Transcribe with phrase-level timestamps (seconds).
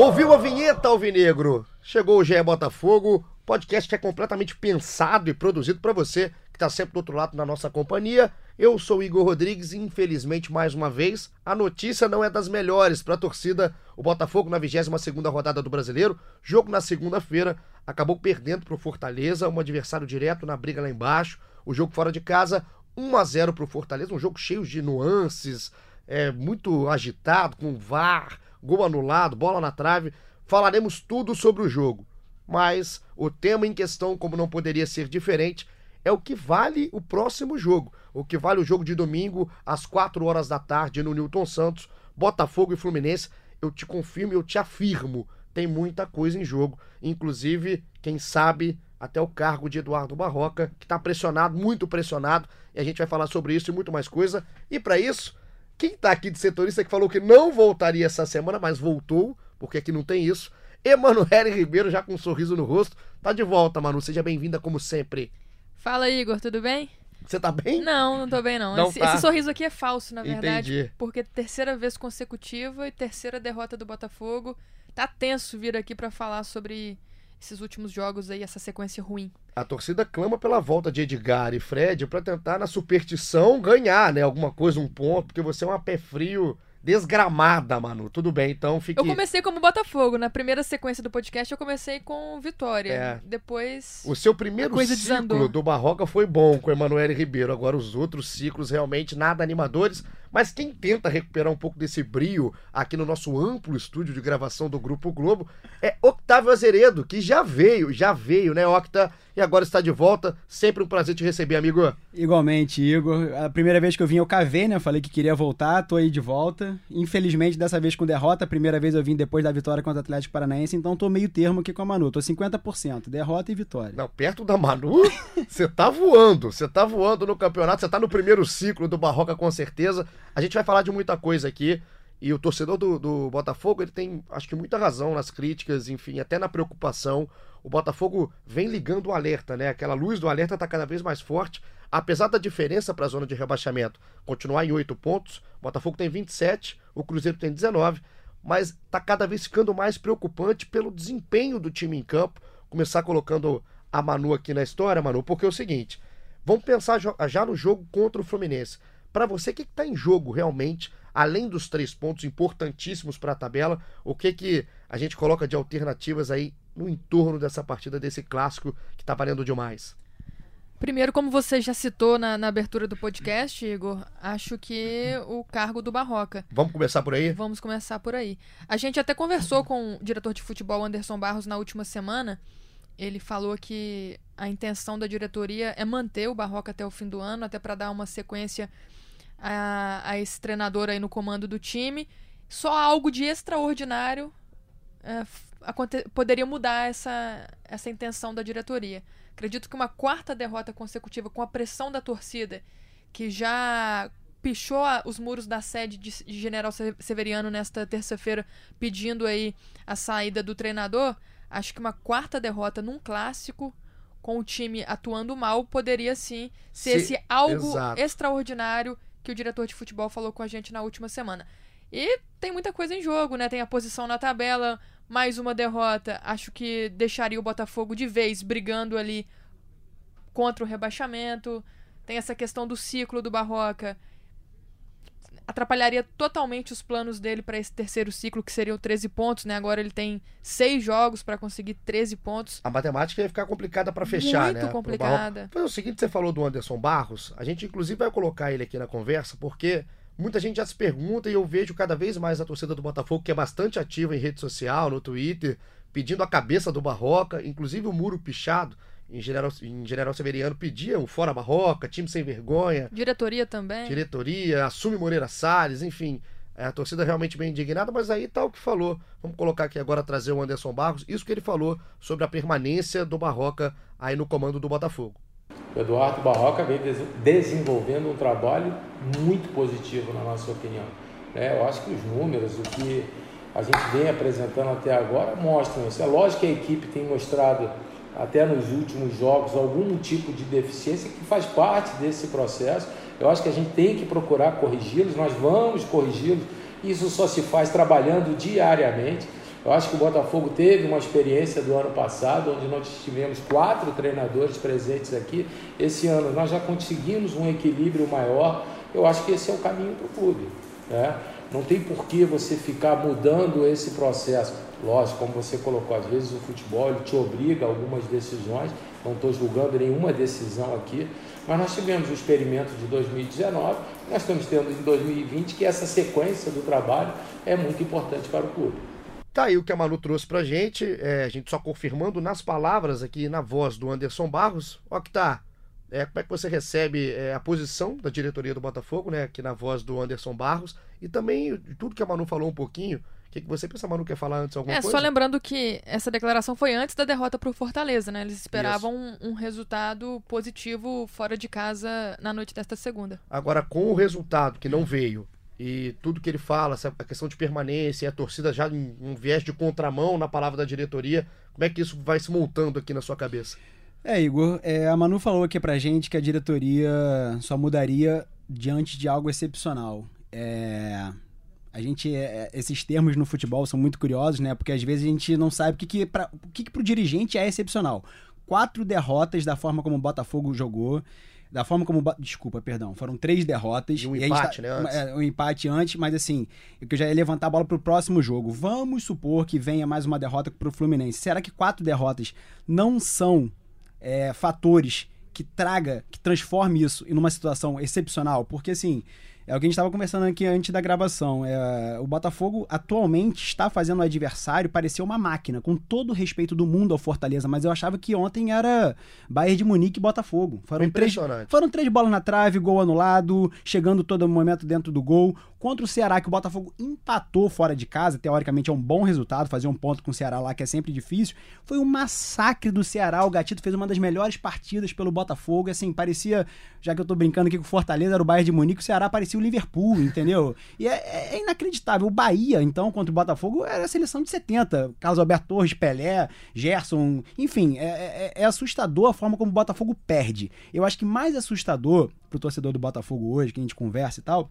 [0.00, 1.66] Ouviu a vinheta, Alvinegro?
[1.82, 6.70] Chegou o GE Botafogo, podcast que é completamente pensado e produzido para você que está
[6.70, 8.30] sempre do outro lado na nossa companhia.
[8.56, 13.02] Eu sou Igor Rodrigues e, infelizmente, mais uma vez, a notícia não é das melhores
[13.02, 13.74] para a torcida.
[13.96, 19.48] O Botafogo, na 22ª rodada do Brasileiro, jogo na segunda-feira, acabou perdendo para o Fortaleza,
[19.48, 21.40] um adversário direto na briga lá embaixo.
[21.66, 22.64] O jogo fora de casa,
[22.96, 25.72] 1 a 0 para o Fortaleza, um jogo cheio de nuances,
[26.06, 30.12] é, muito agitado, com VAR, gol anulado, bola na trave.
[30.46, 32.06] Falaremos tudo sobre o jogo.
[32.46, 35.68] Mas o tema em questão, como não poderia ser diferente,
[36.04, 37.92] é o que vale o próximo jogo.
[38.14, 41.88] O que vale o jogo de domingo, às 4 horas da tarde, no Newton Santos,
[42.16, 43.28] Botafogo e Fluminense.
[43.60, 46.78] Eu te confirmo, eu te afirmo, tem muita coisa em jogo.
[47.02, 52.48] Inclusive, quem sabe, até o cargo de Eduardo Barroca, que está pressionado, muito pressionado.
[52.74, 54.46] E a gente vai falar sobre isso e muito mais coisa.
[54.70, 55.36] E para isso,
[55.78, 59.78] quem tá aqui de setorista que falou que não voltaria essa semana, mas voltou, porque
[59.78, 60.50] aqui não tem isso.
[60.84, 62.96] Emanuele Ribeiro, já com um sorriso no rosto.
[63.22, 64.00] Tá de volta, Manu.
[64.00, 65.32] Seja bem-vinda como sempre.
[65.76, 66.90] Fala, Igor, tudo bem?
[67.24, 67.82] Você tá bem?
[67.82, 68.76] Não, não tô bem, não.
[68.76, 69.12] não esse, tá.
[69.12, 70.72] esse, sorriso aqui é falso, na verdade.
[70.72, 70.92] Entendi.
[70.98, 74.56] Porque terceira vez consecutiva e terceira derrota do Botafogo.
[74.94, 76.98] Tá tenso vir aqui para falar sobre
[77.40, 79.30] esses últimos jogos aí, essa sequência ruim.
[79.54, 84.22] A torcida clama pela volta de Edgar e Fred para tentar, na superstição, ganhar, né?
[84.22, 88.08] Alguma coisa, um ponto, porque você é uma pé frio desgramada, Manu.
[88.08, 89.00] Tudo bem, então fique.
[89.00, 90.16] Eu comecei como Botafogo.
[90.16, 92.92] Na primeira sequência do podcast, eu comecei com Vitória.
[92.92, 93.20] É.
[93.24, 94.02] Depois.
[94.04, 95.48] O seu primeiro ciclo desandou.
[95.48, 97.52] do Barroca foi bom com Emanuele Ribeiro.
[97.52, 100.04] Agora os outros ciclos realmente nada animadores.
[100.32, 104.68] Mas quem tenta recuperar um pouco desse brio aqui no nosso amplo estúdio de gravação
[104.68, 105.48] do Grupo Globo
[105.82, 109.12] é Octávio Azeredo, que já veio, já veio, né, Octa?
[109.38, 110.36] E agora está de volta.
[110.48, 111.94] Sempre um prazer te receber, amigo.
[112.12, 113.32] Igualmente, Igor.
[113.36, 114.80] A primeira vez que eu vim eu cavei, né?
[114.80, 116.76] Falei que queria voltar, tô aí de volta.
[116.90, 118.44] Infelizmente, dessa vez com derrota.
[118.44, 121.28] A primeira vez eu vim depois da vitória contra o Atlético Paranaense, então tô meio
[121.28, 122.10] termo aqui com a Manu.
[122.10, 123.94] Tô 50%, derrota e vitória.
[123.96, 125.08] Não, perto da Manu,
[125.48, 126.50] você tá voando.
[126.50, 130.04] Você tá voando no campeonato, você tá no primeiro ciclo do Barroca com certeza.
[130.38, 131.82] A gente vai falar de muita coisa aqui.
[132.20, 136.20] E o torcedor do, do Botafogo, ele tem, acho que, muita razão nas críticas, enfim,
[136.20, 137.28] até na preocupação.
[137.60, 139.66] O Botafogo vem ligando o alerta, né?
[139.66, 141.60] Aquela luz do alerta tá cada vez mais forte.
[141.90, 146.08] Apesar da diferença para a zona de rebaixamento continuar em 8 pontos, o Botafogo tem
[146.08, 148.00] 27, o Cruzeiro tem 19,
[148.40, 152.40] mas tá cada vez ficando mais preocupante pelo desempenho do time em campo.
[152.70, 153.60] Começar colocando
[153.92, 156.00] a Manu aqui na história, Manu, porque é o seguinte:
[156.44, 158.78] vamos pensar já no jogo contra o Fluminense.
[159.18, 163.34] Para você, o que está em jogo realmente, além dos três pontos importantíssimos para a
[163.34, 168.22] tabela, o que, que a gente coloca de alternativas aí no entorno dessa partida, desse
[168.22, 169.96] clássico que tá valendo demais?
[170.78, 175.82] Primeiro, como você já citou na, na abertura do podcast, Igor, acho que o cargo
[175.82, 176.46] do Barroca.
[176.52, 177.32] Vamos começar por aí?
[177.32, 178.38] Vamos começar por aí.
[178.68, 182.40] A gente até conversou com o diretor de futebol Anderson Barros na última semana.
[182.96, 187.20] Ele falou que a intenção da diretoria é manter o Barroca até o fim do
[187.20, 188.70] ano, até para dar uma sequência
[189.38, 192.08] a, a esse treinador aí no comando do time.
[192.48, 194.32] Só algo de extraordinário
[195.02, 195.24] é,
[196.14, 199.02] poderia mudar essa, essa intenção da diretoria.
[199.32, 202.62] Acredito que uma quarta derrota consecutiva com a pressão da torcida,
[203.12, 204.10] que já
[204.42, 208.46] pichou os muros da sede de, de General Se- Severiano nesta terça-feira,
[208.78, 209.54] pedindo aí
[209.86, 211.16] a saída do treinador,
[211.50, 213.74] acho que uma quarta derrota num clássico,
[214.22, 218.00] com o time atuando mal, poderia sim ser Se- esse algo exato.
[218.00, 221.46] extraordinário que o diretor de futebol falou com a gente na última semana.
[221.92, 223.48] E tem muita coisa em jogo, né?
[223.48, 226.20] Tem a posição na tabela, mais uma derrota.
[226.22, 229.26] Acho que deixaria o Botafogo de vez brigando ali
[230.32, 231.64] contra o rebaixamento.
[232.04, 233.98] Tem essa questão do ciclo do Barroca.
[235.48, 239.56] Atrapalharia totalmente os planos dele para esse terceiro ciclo, que seriam 13 pontos, né?
[239.56, 242.60] Agora ele tem seis jogos para conseguir 13 pontos.
[242.62, 244.60] A matemática ia ficar complicada para fechar, Muito né?
[244.64, 245.48] pro complicada.
[245.50, 248.78] Foi o seguinte, você falou do Anderson Barros, a gente inclusive vai colocar ele aqui
[248.78, 249.86] na conversa, porque
[250.18, 253.24] muita gente já se pergunta e eu vejo cada vez mais a torcida do Botafogo,
[253.24, 255.56] que é bastante ativa em rede social, no Twitter,
[255.94, 258.76] pedindo a cabeça do Barroca, inclusive o muro pichado
[259.10, 263.88] em General, em General Severiano pedia o fora Barroca, time sem vergonha, Diretoria também.
[263.88, 266.20] diretoria, assume Moreira Salles, enfim.
[266.56, 268.98] É, a torcida realmente bem indignada, mas aí tá o que falou.
[269.22, 273.04] Vamos colocar aqui agora, trazer o Anderson Barros, isso que ele falou sobre a permanência
[273.04, 275.14] do Barroca aí no comando do Botafogo.
[275.76, 276.80] O Eduardo Barroca vem
[277.22, 278.74] desenvolvendo um trabalho
[279.20, 280.84] muito positivo, na nossa opinião.
[281.34, 283.04] É, eu acho que os números, o que
[283.54, 286.02] a gente vem apresentando até agora, mostram isso.
[286.02, 287.70] É lógico que a equipe tem mostrado,
[288.18, 292.88] até nos últimos jogos, algum tipo de deficiência que faz parte desse processo
[293.20, 296.44] eu acho que a gente tem que procurar corrigi-los, nós vamos corrigi-los.
[296.84, 299.26] Isso só se faz trabalhando diariamente.
[299.64, 303.90] Eu acho que o Botafogo teve uma experiência do ano passado, onde nós tivemos quatro
[303.92, 305.46] treinadores presentes aqui.
[305.78, 308.64] Esse ano nós já conseguimos um equilíbrio maior.
[308.94, 310.48] Eu acho que esse é o caminho para o clube.
[310.88, 311.16] Né?
[311.52, 314.52] Não tem por que você ficar mudando esse processo.
[314.84, 318.70] Lógico, como você colocou, às vezes o futebol te obriga a algumas decisões.
[319.04, 321.08] Não estou julgando nenhuma decisão aqui,
[321.46, 323.78] mas nós tivemos o experimento de 2019,
[324.10, 327.12] nós estamos tendo em 2020, que essa sequência do trabalho
[327.46, 328.76] é muito importante para o clube.
[329.32, 332.42] Tá aí o que a Manu trouxe pra gente, é, a gente só confirmando nas
[332.42, 334.80] palavras aqui, na voz do Anderson Barros.
[334.90, 335.42] Ó que tá,
[335.90, 339.42] é, como é que você recebe é, a posição da diretoria do Botafogo, né, aqui
[339.42, 343.30] na voz do Anderson Barros, e também tudo que a Manu falou um pouquinho, o
[343.30, 344.96] que, que você pensa, Manu, quer falar antes alguma é, coisa?
[344.96, 348.22] É, só lembrando que essa declaração foi antes da derrota para o Fortaleza, né?
[348.22, 353.20] Eles esperavam um, um, resultado positivo fora de casa na noite desta segunda.
[353.28, 355.28] Agora, com o resultado que não veio
[355.60, 359.42] e tudo que ele fala, a questão de permanência, a torcida já em um viés
[359.42, 363.02] de contramão na palavra da diretoria, como é que isso vai se montando aqui na
[363.02, 363.58] sua cabeça?
[364.08, 366.90] É, Igor, é, a Manu falou aqui pra gente que a diretoria
[367.42, 370.06] só mudaria diante de algo excepcional.
[370.32, 371.12] É,
[371.70, 374.54] a gente é, é, esses termos no futebol são muito curiosos, né?
[374.54, 376.82] Porque às vezes a gente não sabe o que que para o que, que pro
[376.82, 378.02] dirigente é excepcional.
[378.46, 381.02] Quatro derrotas da forma como o Botafogo jogou,
[381.52, 384.70] da forma como desculpa, perdão, foram três derrotas e um empate, tá, né?
[384.70, 384.96] Antes.
[384.96, 386.46] É, um empate antes, mas assim,
[386.80, 388.50] eu já ia levantar a bola pro próximo jogo.
[388.50, 391.18] Vamos supor que venha mais uma derrota pro Fluminense.
[391.18, 392.32] Será que quatro derrotas
[392.66, 393.52] não são
[394.00, 398.44] é, fatores que traga, que transforme isso em uma situação excepcional?
[398.44, 399.02] Porque assim,
[399.48, 401.42] é o que a gente estava conversando aqui antes da gravação.
[401.42, 406.54] É, o Botafogo atualmente está fazendo o adversário parecer uma máquina, com todo o respeito
[406.54, 408.94] do mundo ao Fortaleza, mas eu achava que ontem era
[409.26, 410.60] Bayern de Munique e Botafogo.
[410.66, 411.14] Foram três,
[411.48, 415.34] foram três bolas na trave, gol anulado, chegando todo momento dentro do gol.
[415.58, 419.48] Contra o Ceará, que o Botafogo empatou fora de casa, teoricamente é um bom resultado,
[419.48, 421.34] fazer um ponto com o Ceará lá, que é sempre difícil.
[421.64, 423.24] Foi um massacre do Ceará.
[423.24, 425.68] O Gatito fez uma das melhores partidas pelo Botafogo.
[425.68, 426.46] Assim, parecia,
[426.80, 428.84] já que eu tô brincando aqui com o Fortaleza, era o Bayern de Munique, o
[428.84, 430.54] Ceará parecia o Liverpool, entendeu?
[430.78, 432.06] E é, é, inacreditável.
[432.06, 434.92] O Bahia, então, contra o Botafogo, era a seleção de 70.
[435.00, 439.96] Carlos Alberto Torres, Pelé, Gerson, enfim, é, é, é assustador a forma como o Botafogo
[440.06, 440.52] perde.
[440.72, 444.22] Eu acho que mais assustador pro torcedor do Botafogo hoje, que a gente conversa e
[444.22, 444.50] tal,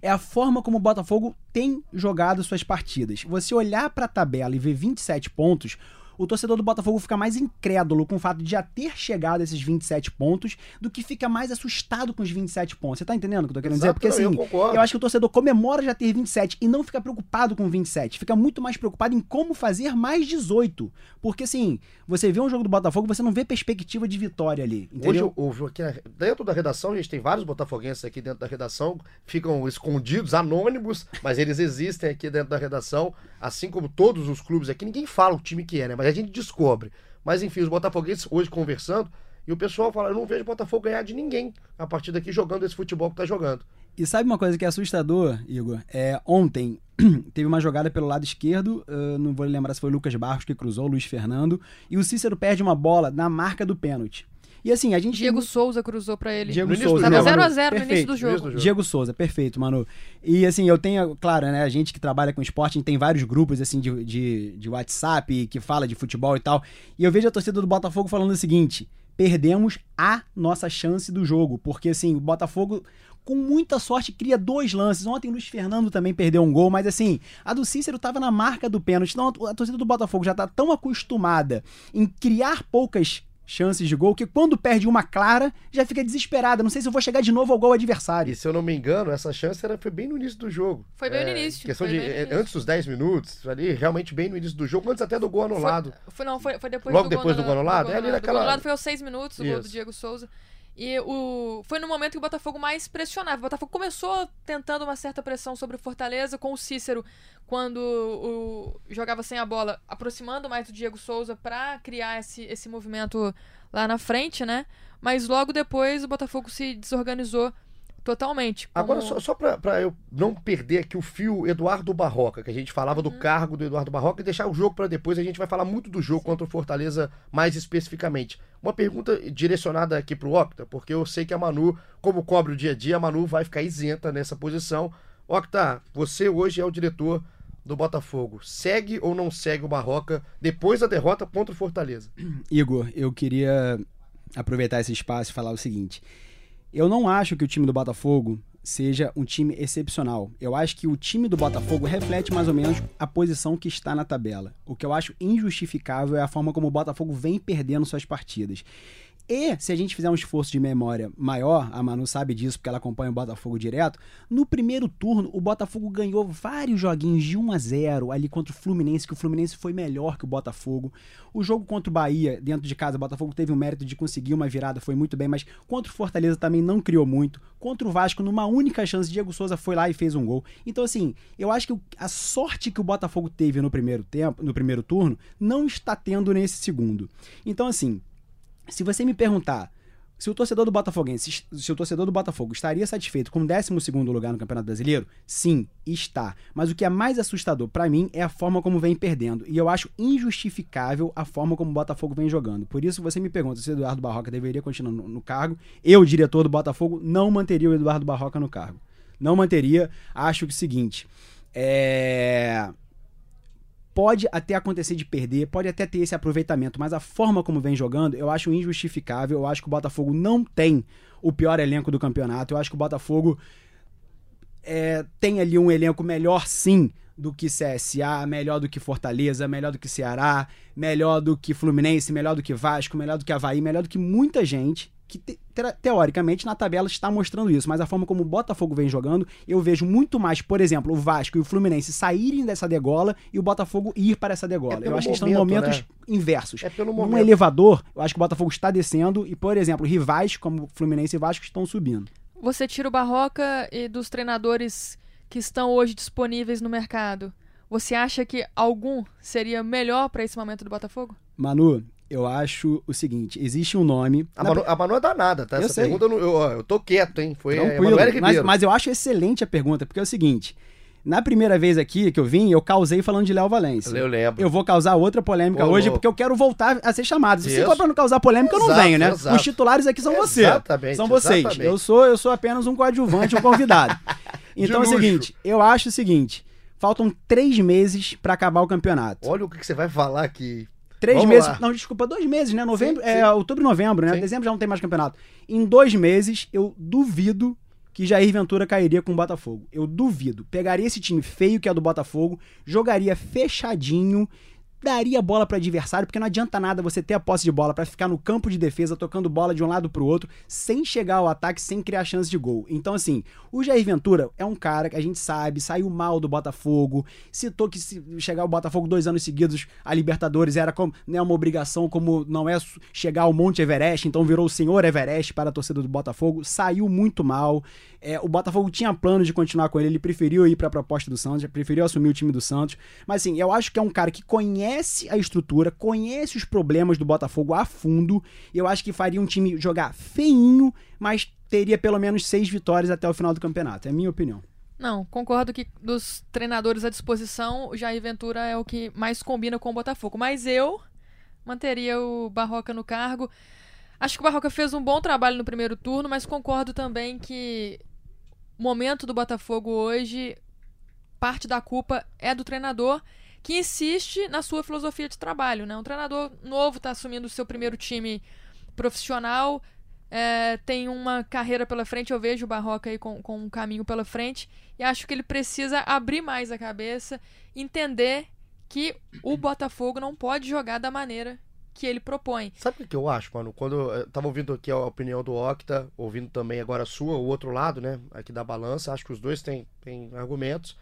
[0.00, 3.24] é a forma como o Botafogo tem jogado suas partidas.
[3.24, 5.76] Você olhar para a tabela e ver 27 pontos,
[6.20, 9.44] o torcedor do Botafogo fica mais incrédulo com o fato de já ter chegado a
[9.44, 12.98] esses 27 pontos do que fica mais assustado com os 27 pontos.
[12.98, 14.12] Você tá entendendo o que eu tô querendo Exato, dizer?
[14.12, 17.00] Porque assim, eu, eu, acho que o torcedor comemora já ter 27 e não fica
[17.00, 18.18] preocupado com 27.
[18.18, 20.92] Fica muito mais preocupado em como fazer mais 18.
[21.22, 24.90] Porque assim, você vê um jogo do Botafogo, você não vê perspectiva de vitória ali.
[24.92, 25.32] Entendeu?
[25.34, 25.82] Hoje, aqui
[26.18, 31.06] dentro da redação, a gente tem vários botafoguenses aqui dentro da redação, ficam escondidos, anônimos,
[31.22, 34.84] mas eles existem aqui dentro da redação, assim como todos os clubes aqui.
[34.84, 35.96] Ninguém fala o time que é, né?
[35.96, 36.92] Mas a gente descobre.
[37.24, 39.10] Mas enfim, os botafoguenses hoje conversando,
[39.46, 42.30] e o pessoal fala: eu não vejo o Botafogo ganhar de ninguém a partir daqui
[42.30, 43.64] jogando esse futebol que tá jogando.
[43.98, 45.80] E sabe uma coisa que é assustador, Igor?
[45.92, 46.78] É, ontem
[47.34, 50.54] teve uma jogada pelo lado esquerdo, uh, não vou lembrar se foi Lucas Barros que
[50.54, 54.26] cruzou, Luiz Fernando, e o Cícero perde uma bola na marca do pênalti.
[54.64, 55.16] E assim, a gente.
[55.16, 56.52] Diego Souza cruzou para ele.
[56.52, 57.10] Diego Souza.
[57.10, 58.54] Tava 0x0 no início do jogo.
[58.54, 59.86] Diego Souza, perfeito, Manu.
[60.22, 61.62] E assim, eu tenho, claro, né?
[61.62, 64.68] A gente que trabalha com esporte, a gente tem vários grupos assim de, de, de
[64.68, 66.62] WhatsApp que fala de futebol e tal.
[66.98, 71.24] E eu vejo a torcida do Botafogo falando o seguinte: perdemos a nossa chance do
[71.24, 71.58] jogo.
[71.58, 72.82] Porque assim, o Botafogo
[73.24, 75.06] com muita sorte, cria dois lances.
[75.06, 78.30] Ontem o Luiz Fernando também perdeu um gol, mas assim, a do Cícero estava na
[78.30, 79.12] marca do pênalti.
[79.12, 81.62] Então a torcida do Botafogo já está tão acostumada
[81.94, 86.62] em criar poucas chances de gol, que quando perde uma clara, já fica desesperada.
[86.62, 88.32] Não sei se eu vou chegar de novo ao gol adversário.
[88.32, 90.86] E se eu não me engano, essa chance era, foi bem no início do jogo.
[90.94, 91.66] Foi bem é, no início.
[91.66, 92.38] Questão de, início.
[92.38, 95.44] antes dos 10 minutos, ali, realmente bem no início do jogo, antes até do gol
[95.44, 95.92] anulado.
[96.04, 97.86] Foi, foi não, foi, foi depois Logo do depois gol, do gol anulado?
[97.86, 98.32] Do é ali naquela...
[98.32, 99.52] O gol anulado foi aos 6 minutos, o Isso.
[99.52, 100.28] gol do Diego Souza.
[100.82, 103.36] E o, foi no momento que o Botafogo mais pressionava.
[103.36, 107.04] O Botafogo começou tentando uma certa pressão sobre o Fortaleza, com o Cícero,
[107.46, 112.66] quando o, jogava sem a bola, aproximando mais do Diego Souza para criar esse, esse
[112.66, 113.34] movimento
[113.70, 114.64] lá na frente, né?
[115.02, 117.52] Mas logo depois o Botafogo se desorganizou
[118.02, 118.66] Totalmente.
[118.68, 122.50] como- Agora, só, só pra, pra eu não perder aqui o fio Eduardo Barroca, que
[122.50, 125.22] a gente falava do cargo do Eduardo Barroca, e deixar o jogo pra depois, a
[125.22, 128.40] gente vai falar muito do jogo contra o Fortaleza mais especificamente.
[128.62, 132.56] Uma pergunta direcionada aqui pro Octa, porque eu sei que a Manu, como cobre o
[132.56, 134.92] dia a dia, a Manu vai ficar isenta nessa posição.
[135.28, 137.22] Octa, você hoje é o diretor
[137.64, 138.40] do Botafogo.
[138.42, 142.10] Segue ou não segue o Barroca depois da derrota contra o Fortaleza?
[142.50, 143.78] Igor, eu queria
[144.34, 146.02] aproveitar esse espaço e falar o seguinte.
[146.72, 150.30] Eu não acho que o time do Botafogo seja um time excepcional.
[150.40, 153.92] Eu acho que o time do Botafogo reflete mais ou menos a posição que está
[153.92, 154.54] na tabela.
[154.64, 158.62] O que eu acho injustificável é a forma como o Botafogo vem perdendo suas partidas.
[159.32, 162.68] E se a gente fizer um esforço de memória maior, a Manu sabe disso porque
[162.68, 163.96] ela acompanha o Botafogo direto,
[164.28, 168.56] no primeiro turno o Botafogo ganhou vários joguinhos de 1 a 0 ali contra o
[168.56, 170.92] Fluminense, que o Fluminense foi melhor que o Botafogo.
[171.32, 174.34] O jogo contra o Bahia, dentro de casa, o Botafogo teve o mérito de conseguir
[174.34, 177.40] uma virada, foi muito bem, mas contra o Fortaleza também não criou muito.
[177.60, 180.44] Contra o Vasco, numa única chance, Diego Souza foi lá e fez um gol.
[180.66, 184.52] Então, assim, eu acho que a sorte que o Botafogo teve no primeiro tempo, no
[184.52, 187.08] primeiro turno, não está tendo nesse segundo.
[187.46, 188.00] Então, assim,
[188.70, 189.70] se você me perguntar
[190.20, 194.12] se o torcedor do Botafoguense, se o torcedor do Botafogo estaria satisfeito com o 12º
[194.12, 196.36] lugar no Campeonato Brasileiro, sim, está.
[196.52, 199.46] Mas o que é mais assustador pra mim é a forma como vem perdendo.
[199.48, 202.66] E eu acho injustificável a forma como o Botafogo vem jogando.
[202.66, 205.56] Por isso você me pergunta se o Eduardo Barroca deveria continuar no, no cargo.
[205.82, 208.78] Eu, diretor do Botafogo, não manteria o Eduardo Barroca no cargo.
[209.18, 209.88] Não manteria.
[210.14, 211.08] Acho que o seguinte,
[211.54, 212.68] é
[213.94, 217.74] pode até acontecer de perder, pode até ter esse aproveitamento, mas a forma como vem
[217.74, 219.38] jogando, eu acho injustificável.
[219.38, 220.84] Eu acho que o Botafogo não tem
[221.20, 222.54] o pior elenco do campeonato.
[222.54, 223.38] Eu acho que o Botafogo
[224.62, 226.90] é, tem ali um elenco melhor, sim,
[227.20, 232.12] do que CSA, melhor do que Fortaleza, melhor do que Ceará, melhor do que Fluminense,
[232.12, 235.40] melhor do que Vasco, melhor do que Havaí, melhor do que muita gente que te-
[235.52, 239.26] te- teoricamente na tabela está mostrando isso, mas a forma como o Botafogo vem jogando,
[239.46, 243.38] eu vejo muito mais, por exemplo, o Vasco e o Fluminense saírem dessa degola e
[243.38, 244.80] o Botafogo ir para essa degola.
[244.84, 245.84] É eu acho que estão em momento, momentos né?
[246.06, 246.62] inversos.
[246.62, 247.18] É pelo Num momento.
[247.18, 251.18] elevador, eu acho que o Botafogo está descendo e, por exemplo, rivais como Fluminense e
[251.18, 252.08] Vasco estão subindo.
[252.40, 254.96] Você tira o Barroca e dos treinadores
[255.30, 257.32] que estão hoje disponíveis no mercado.
[257.70, 261.14] Você acha que algum seria melhor pra esse momento do Botafogo?
[261.36, 264.28] Manu, eu acho o seguinte: existe um nome.
[264.36, 265.56] A Manu, a Manu é danada, tá?
[265.58, 265.84] Eu Essa sei.
[265.84, 267.36] pergunta eu, não- eu, eu tô quieto, hein?
[267.38, 270.56] Foi a Tranquilo, Emanuele mas, mas eu acho excelente a pergunta, porque é o seguinte:
[271.04, 273.96] na primeira vez aqui que eu vim, eu causei falando de Léo Valência.
[273.96, 274.42] Eu lembro.
[274.42, 276.00] Eu vou causar outra polêmica Ô, hoje, louco.
[276.00, 277.40] porque eu quero voltar a ser chamado.
[277.40, 279.10] Se for pra não causar polêmica, eu não Exato, venho, né?
[279.10, 279.36] exato.
[279.36, 280.40] Os titulares aqui são você.
[280.40, 281.38] Exatamente, São vocês.
[281.38, 281.64] exatamente.
[281.66, 283.96] Eu sou, eu sou apenas um coadjuvante, um convidado.
[284.56, 286.44] então é o seguinte: eu acho o seguinte:
[286.78, 289.28] faltam três meses pra acabar o campeonato.
[289.28, 290.66] Olha o que, que você vai falar aqui.
[290.98, 291.48] Três Vamos meses.
[291.48, 291.58] lá.
[291.60, 292.62] Não, desculpa, dois meses, né?
[292.64, 293.30] Novembro, Sim, é sim.
[293.30, 294.14] outubro e novembro, né?
[294.14, 294.20] Sim.
[294.20, 295.18] Dezembro já não tem mais campeonato.
[295.48, 297.56] Em dois meses, eu duvido
[297.92, 299.66] que Jair Ventura cairia com o Botafogo.
[299.72, 300.44] Eu duvido.
[300.50, 304.28] Pegaria esse time feio que é do Botafogo, jogaria fechadinho,
[304.82, 307.84] daria bola para adversário, porque não adianta nada você ter a posse de bola para
[307.84, 311.28] ficar no campo de defesa tocando bola de um lado pro outro, sem chegar ao
[311.28, 312.66] ataque, sem criar chance de gol.
[312.68, 313.22] Então assim,
[313.52, 317.68] o Jair Ventura é um cara que a gente sabe, saiu mal do Botafogo, citou
[317.68, 321.88] que se chegar ao Botafogo dois anos seguidos a Libertadores era como, né, uma obrigação,
[321.88, 322.56] como não é
[322.92, 326.88] chegar ao Monte Everest, então virou o senhor Everest para a torcida do Botafogo, saiu
[326.88, 327.62] muito mal.
[328.00, 331.10] É, o Botafogo tinha plano de continuar com ele, ele preferiu ir para a proposta
[331.10, 332.76] do Santos, preferiu assumir o time do Santos.
[333.06, 336.96] Mas assim, eu acho que é um cara que conhece a estrutura, conhece os problemas
[336.96, 338.22] do Botafogo a fundo.
[338.54, 343.08] Eu acho que faria um time jogar feinho, mas teria pelo menos seis vitórias até
[343.08, 343.86] o final do campeonato.
[343.86, 344.42] É a minha opinião.
[344.78, 349.58] Não, concordo que dos treinadores à disposição, o Jair Ventura é o que mais combina
[349.58, 350.16] com o Botafogo.
[350.16, 350.80] Mas eu
[351.44, 353.30] manteria o Barroca no cargo.
[353.98, 357.78] Acho que o Barroca fez um bom trabalho no primeiro turno, mas concordo também que
[358.60, 360.36] momento do Botafogo hoje,
[361.18, 363.02] parte da culpa é do treinador
[363.42, 365.66] que insiste na sua filosofia de trabalho.
[365.66, 365.76] Né?
[365.76, 368.22] Um treinador novo está assumindo o seu primeiro time
[368.76, 369.62] profissional,
[370.10, 373.84] é, tem uma carreira pela frente, eu vejo o Barroca aí com, com um caminho
[373.84, 374.48] pela frente,
[374.78, 377.20] e acho que ele precisa abrir mais a cabeça,
[377.54, 378.26] entender
[378.68, 381.38] que o Botafogo não pode jogar da maneira
[381.74, 382.52] que ele propõe.
[382.56, 383.52] Sabe o que eu acho, mano?
[383.52, 387.24] Quando eu tava ouvindo aqui a opinião do Octa, ouvindo também agora a sua, o
[387.24, 387.98] outro lado, né?
[388.12, 390.76] Aqui da balança, acho que os dois têm, têm argumentos.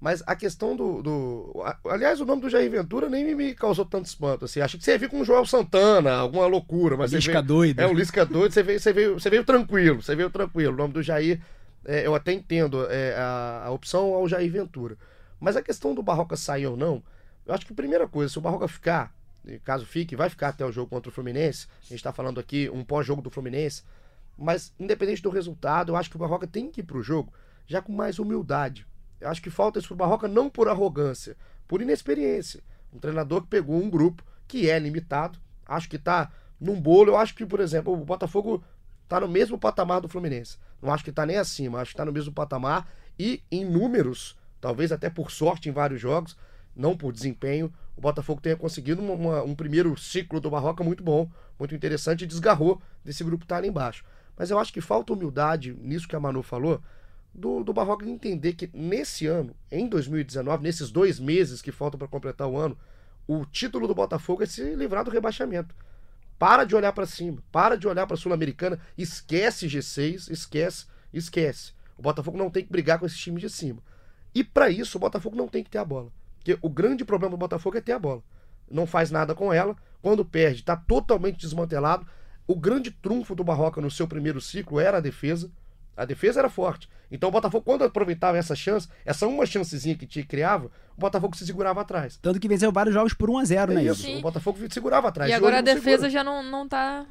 [0.00, 4.06] Mas a questão do, do- Aliás, o nome do Jair Ventura nem me- causou tanto
[4.06, 4.46] espanto.
[4.46, 4.60] Assim.
[4.60, 6.96] Achei que você ia vir com o Joel Santana, alguma loucura.
[6.96, 7.78] Mas você Lisca veio- doido.
[7.80, 10.72] É, o Lisca doido, você veio, você, veio, você veio tranquilo, você veio tranquilo.
[10.72, 11.40] O nome do Jair,
[11.84, 14.96] é, eu até entendo é, a, a opção ao Jair Ventura.
[15.38, 17.00] Mas a questão do Barroca sair ou não,
[17.46, 19.14] eu acho que a primeira coisa, se o Barroca ficar,
[19.64, 22.70] caso fique, vai ficar até o jogo contra o Fluminense, a gente tá falando aqui
[22.70, 23.82] um pós-jogo do Fluminense,
[24.36, 27.32] Mas, independente do resultado, eu acho que o Barroca tem que ir pro jogo
[27.66, 28.86] já com mais humildade.
[29.20, 31.36] Eu acho que falta isso pro Barroca não por arrogância,
[31.68, 32.62] por inexperiência.
[32.92, 37.10] Um treinador que pegou um grupo que é limitado, acho que tá num bolo.
[37.10, 38.64] Eu acho que, por exemplo, o Botafogo
[39.08, 40.58] tá no mesmo patamar do Fluminense.
[40.80, 44.36] Não acho que tá nem acima, acho que tá no mesmo patamar e em números,
[44.60, 46.36] talvez até por sorte em vários jogos,
[46.74, 51.02] não por desempenho, o Botafogo tenha conseguido uma, uma, um primeiro ciclo do Barroca muito
[51.02, 54.04] bom, muito interessante e desgarrou desse grupo que tá ali embaixo.
[54.36, 56.82] Mas eu acho que falta humildade nisso que a Manu falou,
[57.32, 62.08] do, do Barroca entender que nesse ano, em 2019, nesses dois meses que faltam para
[62.08, 62.76] completar o ano,
[63.26, 65.74] o título do Botafogo é se livrar do rebaixamento.
[66.38, 71.72] Para de olhar para cima, para de olhar para a Sul-Americana, esquece G6, esquece, esquece.
[71.96, 73.80] O Botafogo não tem que brigar com esse time de cima.
[74.34, 76.10] E para isso, o Botafogo não tem que ter a bola.
[76.42, 78.22] Porque o grande problema do Botafogo é ter a bola.
[78.70, 79.76] Não faz nada com ela.
[80.00, 82.04] Quando perde, está totalmente desmantelado.
[82.46, 85.50] O grande trunfo do Barroca no seu primeiro ciclo era a defesa.
[85.96, 86.88] A defesa era forte.
[87.10, 91.36] Então o Botafogo, quando aproveitava essa chance, essa uma chancezinha que te criava, o Botafogo
[91.36, 92.16] se segurava atrás.
[92.16, 93.84] Tanto que venceu vários jogos por 1x0, É né?
[93.84, 94.18] isso, Sim.
[94.18, 95.30] o Botafogo se segurava atrás.
[95.30, 96.10] E agora a defesa segura.
[96.10, 97.06] já não, não tá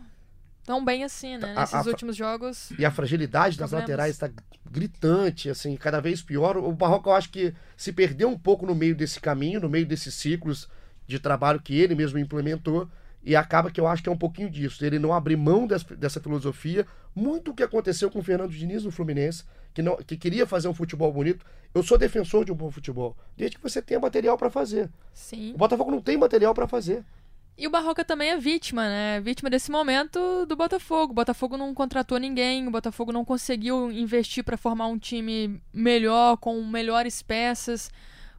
[0.66, 1.54] tão bem assim, né?
[1.56, 2.72] A- Nesses a- últimos jogos.
[2.78, 4.30] E a fragilidade das laterais está
[4.70, 6.58] gritante, assim, cada vez pior.
[6.58, 9.86] O Barroca, eu acho que se perdeu um pouco no meio desse caminho, no meio
[9.86, 10.70] desses ciclos
[11.08, 12.88] de trabalho que ele mesmo implementou.
[13.24, 14.84] E acaba que eu acho que é um pouquinho disso.
[14.84, 16.88] Ele não abrir mão des- dessa filosofia.
[17.14, 19.44] Muito o que aconteceu com o Fernando Diniz no Fluminense,
[19.76, 21.46] que, não, que queria fazer um futebol bonito.
[21.74, 24.90] Eu sou defensor de um bom futebol, desde que você tenha material para fazer.
[25.14, 25.54] Sim.
[25.54, 27.04] O Botafogo não tem material para fazer.
[27.62, 29.22] E o Barroca também é vítima, né?
[29.22, 31.12] Vítima desse momento do Botafogo.
[31.12, 36.38] O Botafogo não contratou ninguém, o Botafogo não conseguiu investir para formar um time melhor,
[36.38, 37.92] com melhores peças.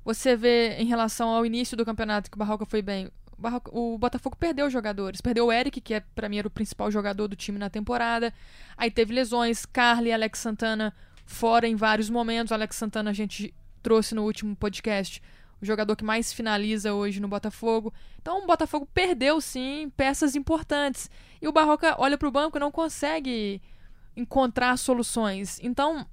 [0.04, 3.12] Você vê em relação ao início do campeonato que o Barroca foi bem.
[3.38, 5.20] O, Barroca- o Botafogo perdeu jogadores.
[5.20, 8.34] Perdeu o Eric, que é, para mim era o principal jogador do time na temporada.
[8.76, 10.92] Aí teve lesões, Carly e Alex Santana
[11.24, 12.50] fora em vários momentos.
[12.50, 15.22] O Alex Santana a gente trouxe no último podcast
[15.62, 17.94] o jogador que mais finaliza hoje no Botafogo.
[18.20, 21.08] Então o Botafogo perdeu sim peças importantes.
[21.40, 23.62] E o Barroca olha para o banco e não consegue
[24.16, 25.60] encontrar soluções.
[25.62, 26.06] Então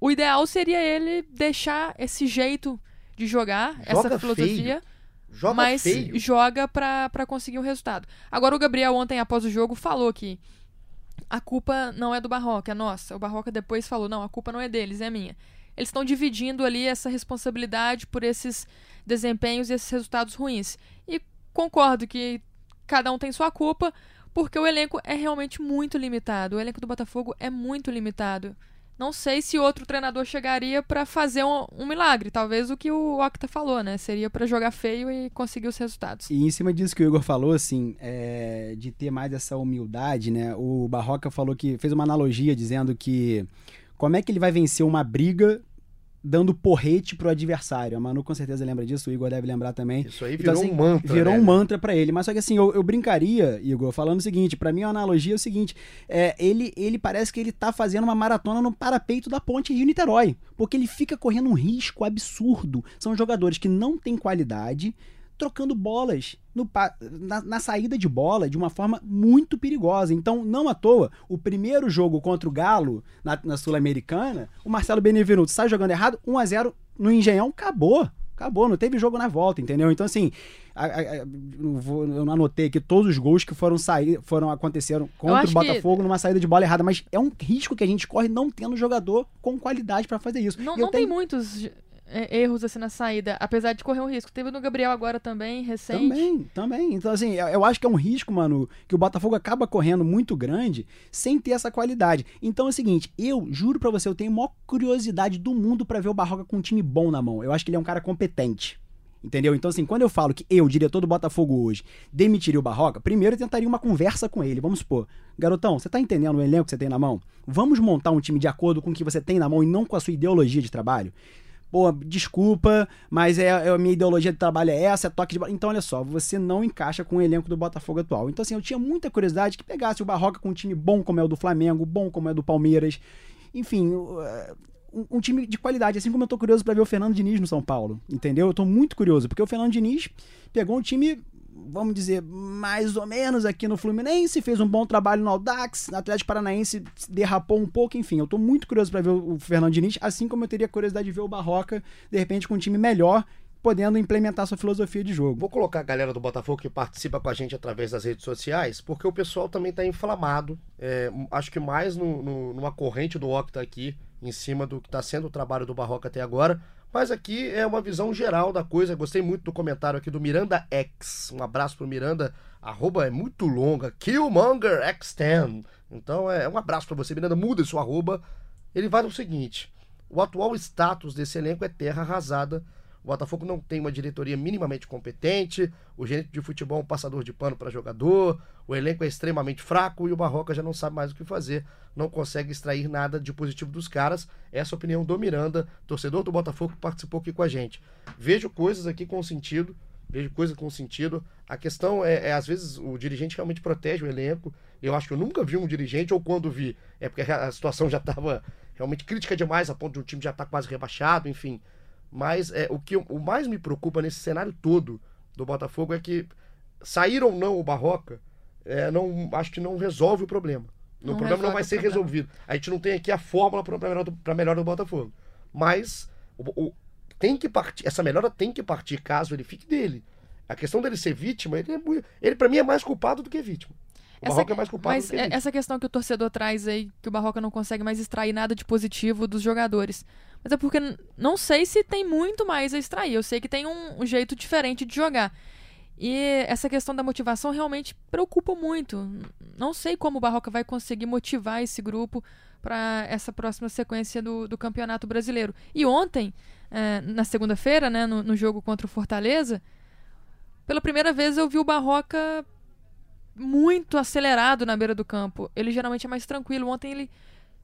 [0.00, 2.78] o ideal seria ele deixar esse jeito
[3.16, 4.82] de jogar, Joga essa filosofia,
[5.30, 6.18] Joga mas feio.
[6.18, 8.06] joga pra conseguir o resultado.
[8.30, 10.40] Agora o Gabriel ontem após o jogo falou que
[11.30, 13.14] a culpa não é do Barroca, é nossa.
[13.14, 15.36] O Barroca depois falou: "Não, a culpa não é deles, é minha".
[15.76, 18.66] Eles estão dividindo ali essa responsabilidade por esses
[19.06, 20.78] desempenhos e esses resultados ruins.
[21.08, 21.20] E
[21.52, 22.40] concordo que
[22.86, 23.92] cada um tem sua culpa,
[24.34, 26.56] porque o elenco é realmente muito limitado.
[26.56, 28.56] O elenco do Botafogo é muito limitado.
[28.98, 32.30] Não sei se outro treinador chegaria pra fazer um, um milagre.
[32.30, 33.96] Talvez o que o Octa falou, né?
[33.96, 36.30] Seria pra jogar feio e conseguir os resultados.
[36.30, 40.30] E em cima disso que o Igor falou, assim, é, de ter mais essa humildade,
[40.30, 40.54] né?
[40.54, 43.44] O Barroca falou que fez uma analogia dizendo que
[44.02, 45.62] como é que ele vai vencer uma briga
[46.24, 47.96] dando porrete pro adversário?
[47.96, 50.02] A Manu com certeza lembra disso, o Igor deve lembrar também.
[50.02, 51.14] Isso aí Então, virou assim, um mantra.
[51.14, 51.38] Virou né?
[51.38, 52.10] um mantra pra ele.
[52.10, 55.34] Mas só que assim, eu, eu brincaria, Igor, falando o seguinte: pra mim a analogia
[55.34, 55.76] é o seguinte:
[56.08, 60.36] é, ele, ele parece que ele tá fazendo uma maratona no parapeito da ponte Rio-Niterói.
[60.56, 62.84] Porque ele fica correndo um risco absurdo.
[62.98, 64.96] São jogadores que não têm qualidade,
[65.42, 66.68] trocando bolas no
[67.20, 70.14] na, na saída de bola de uma forma muito perigosa.
[70.14, 75.00] Então, não à toa, o primeiro jogo contra o Galo na, na Sul-Americana, o Marcelo
[75.00, 78.08] Benevenuto sai jogando errado, 1 a 0 no Engenhão, acabou.
[78.36, 79.90] Acabou, não teve jogo na volta, entendeu?
[79.90, 80.32] Então, assim,
[80.74, 81.26] a- a- a-
[81.58, 85.36] não vou- eu não anotei aqui todos os gols que foram sair, foram aconteceram contra
[85.44, 88.06] o que- Botafogo numa saída de bola errada, mas é um risco que a gente
[88.08, 90.60] corre não tendo jogador com qualidade pra fazer isso.
[90.62, 91.68] Não, eu não tem muitos
[92.30, 94.32] erros assim na saída, apesar de correr um risco.
[94.32, 96.08] Teve no Gabriel agora também, recente.
[96.08, 96.94] Também, também.
[96.94, 100.36] Então, assim, eu acho que é um risco, mano, que o Botafogo acaba correndo muito
[100.36, 102.26] grande sem ter essa qualidade.
[102.40, 105.84] Então é o seguinte, eu juro pra você, eu tenho a maior curiosidade do mundo
[105.84, 107.42] pra ver o Barroca com um time bom na mão.
[107.42, 108.80] Eu acho que ele é um cara competente.
[109.24, 109.54] Entendeu?
[109.54, 113.34] Então, assim, quando eu falo que eu, diretor do Botafogo hoje, demitiria o Barroca, primeiro
[113.34, 114.60] eu tentaria uma conversa com ele.
[114.60, 115.06] Vamos supor,
[115.38, 117.20] garotão, você tá entendendo o elenco que você tem na mão?
[117.46, 119.86] Vamos montar um time de acordo com o que você tem na mão e não
[119.86, 121.12] com a sua ideologia de trabalho?
[121.72, 125.38] Pô, desculpa, mas é, é a minha ideologia de trabalho é essa, é toque de
[125.38, 125.50] bola.
[125.50, 128.28] Então, olha só, você não encaixa com o elenco do Botafogo atual.
[128.28, 131.18] Então, assim, eu tinha muita curiosidade que pegasse o Barroca com um time bom como
[131.18, 133.00] é o do Flamengo, bom como é o do Palmeiras.
[133.54, 134.54] Enfim, uh,
[134.92, 137.40] um, um time de qualidade, assim como eu tô curioso pra ver o Fernando Diniz
[137.40, 138.48] no São Paulo, entendeu?
[138.48, 140.10] Eu tô muito curioso, porque o Fernando Diniz
[140.52, 141.22] pegou um time,
[141.54, 145.96] vamos dizer, mais ou menos aqui no Fluminense, fez um bom trabalho no Audax, no
[145.96, 149.72] Atlético Paranaense derrapou um pouco, enfim, eu tô muito curioso pra ver o o Fernando
[149.72, 152.78] Diniz, assim como eu teria curiosidade de ver o Barroca, de repente, com um time
[152.78, 153.24] melhor,
[153.62, 155.38] podendo implementar sua filosofia de jogo.
[155.38, 158.80] Vou colocar a galera do Botafogo que participa com a gente através das redes sociais,
[158.80, 160.58] porque o pessoal também está inflamado.
[160.78, 164.88] É, acho que mais no, no, numa corrente do Octa aqui, em cima do que
[164.88, 166.60] está sendo o trabalho do Barroca até agora.
[166.92, 168.94] Mas aqui é uma visão geral da coisa.
[168.94, 171.32] Gostei muito do comentário aqui do Miranda X.
[171.32, 172.34] Um abraço pro Miranda.
[172.60, 173.92] Arroba é muito longa.
[173.92, 175.64] Killmonger X10.
[175.90, 177.34] Então é um abraço para você, Miranda.
[177.34, 178.22] Muda sua arroba.
[178.74, 179.72] Ele vai no seguinte:
[180.10, 182.62] o atual status desse elenco é terra arrasada.
[183.04, 187.24] O Botafogo não tem uma diretoria minimamente competente, o gerente de futebol é um passador
[187.24, 190.94] de pano para jogador, o elenco é extremamente fraco e o Barroca já não sabe
[190.94, 191.64] mais o que fazer,
[191.96, 194.28] não consegue extrair nada de positivo dos caras.
[194.52, 197.82] Essa é a opinião do Miranda, torcedor do Botafogo que participou aqui com a gente.
[198.16, 199.76] Vejo coisas aqui com sentido,
[200.08, 201.24] vejo coisas com sentido.
[201.48, 204.54] A questão é, é, às vezes, o dirigente realmente protege o elenco.
[204.80, 207.90] Eu acho que eu nunca vi um dirigente, ou quando vi, é porque a situação
[207.90, 208.42] já estava
[208.74, 211.60] realmente crítica demais, a ponto de um time já estar tá quase rebaixado, enfim.
[212.12, 215.00] Mas é, o que o mais me preocupa nesse cenário todo
[215.34, 216.26] do Botafogo é que
[216.82, 218.20] sair ou não o Barroca,
[218.64, 220.66] é, não, acho que não resolve o problema.
[221.00, 222.28] Não o problema não vai ser resolvido.
[222.46, 224.04] A gente não tem aqui a fórmula para melhor
[224.36, 225.12] melhor do Botafogo.
[225.52, 226.74] Mas o, o,
[227.18, 230.04] tem que partir, essa melhora tem que partir caso ele fique dele.
[230.48, 231.80] A questão dele ser vítima, ele, é,
[232.20, 233.74] ele para mim é mais culpado do que vítima.
[234.20, 235.36] O essa, Barroca é mais culpado mas do que vítima.
[235.36, 238.54] essa questão que o torcedor traz aí, que o Barroca não consegue mais extrair nada
[238.54, 240.04] de positivo dos jogadores.
[240.42, 240.78] Mas é porque
[241.16, 243.14] não sei se tem muito mais a extrair.
[243.14, 245.32] Eu sei que tem um, um jeito diferente de jogar.
[245.98, 249.08] E essa questão da motivação realmente preocupa muito.
[249.56, 252.24] Não sei como o Barroca vai conseguir motivar esse grupo
[252.60, 255.54] para essa próxima sequência do, do Campeonato Brasileiro.
[255.74, 256.32] E ontem,
[256.70, 259.62] é, na segunda-feira, né, no, no jogo contra o Fortaleza,
[260.66, 262.44] pela primeira vez eu vi o Barroca
[263.34, 265.50] muito acelerado na beira do campo.
[265.54, 266.68] Ele geralmente é mais tranquilo.
[266.68, 267.10] Ontem ele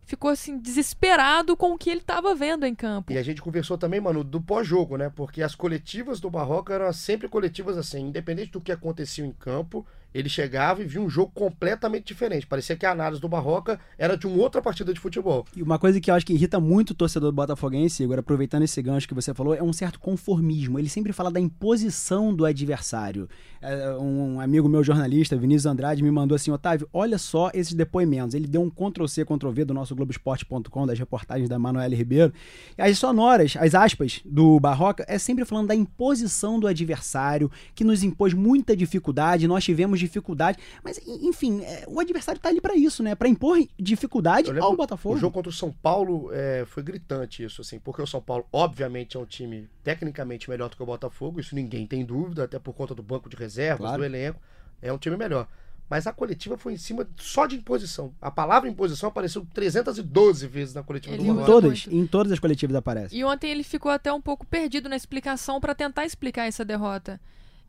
[0.09, 3.13] ficou assim desesperado com o que ele estava vendo em campo.
[3.13, 5.13] E a gente conversou também, mano, do pós-jogo, né?
[5.15, 9.87] Porque as coletivas do Barroca eram sempre coletivas assim, independente do que acontecia em campo,
[10.13, 12.47] ele chegava e via um jogo completamente diferente.
[12.47, 15.45] Parecia que a análise do Barroca era de uma outra partida de futebol.
[15.55, 18.63] E uma coisa que eu acho que irrita muito o torcedor do Botafoguense, agora aproveitando
[18.63, 20.79] esse gancho que você falou, é um certo conformismo.
[20.79, 23.29] Ele sempre fala da imposição do adversário.
[23.61, 28.35] É, um amigo meu jornalista, Vinícius Andrade, me mandou assim: Otávio, olha só esses depoimentos.
[28.35, 32.33] Ele deu um Ctrl-C, Ctrl-V do nosso Globoesporte.com, das reportagens da Manuela Ribeiro.
[32.77, 38.03] As sonoras, as aspas do Barroca, é sempre falando da imposição do adversário, que nos
[38.03, 39.49] impôs muita dificuldade.
[39.49, 40.59] Nós tivemos dificuldade.
[40.83, 43.15] Mas, enfim, é, o adversário tá ali para isso, né?
[43.15, 45.15] Para impor dificuldade ao Botafogo.
[45.15, 48.47] O jogo contra o São Paulo é, foi gritante isso, assim, porque o São Paulo,
[48.53, 52.59] obviamente, é um time tecnicamente melhor do que o Botafogo, isso ninguém tem dúvida, até
[52.59, 53.99] por conta do banco de reservas, claro.
[53.99, 54.41] do elenco.
[54.81, 55.49] É um time melhor.
[55.89, 58.13] Mas a coletiva foi em cima só de imposição.
[58.21, 62.39] A palavra imposição apareceu 312 vezes na coletiva ele do Em todas, em todas as
[62.39, 63.17] coletivas aparece.
[63.17, 67.19] E ontem ele ficou até um pouco perdido na explicação para tentar explicar essa derrota.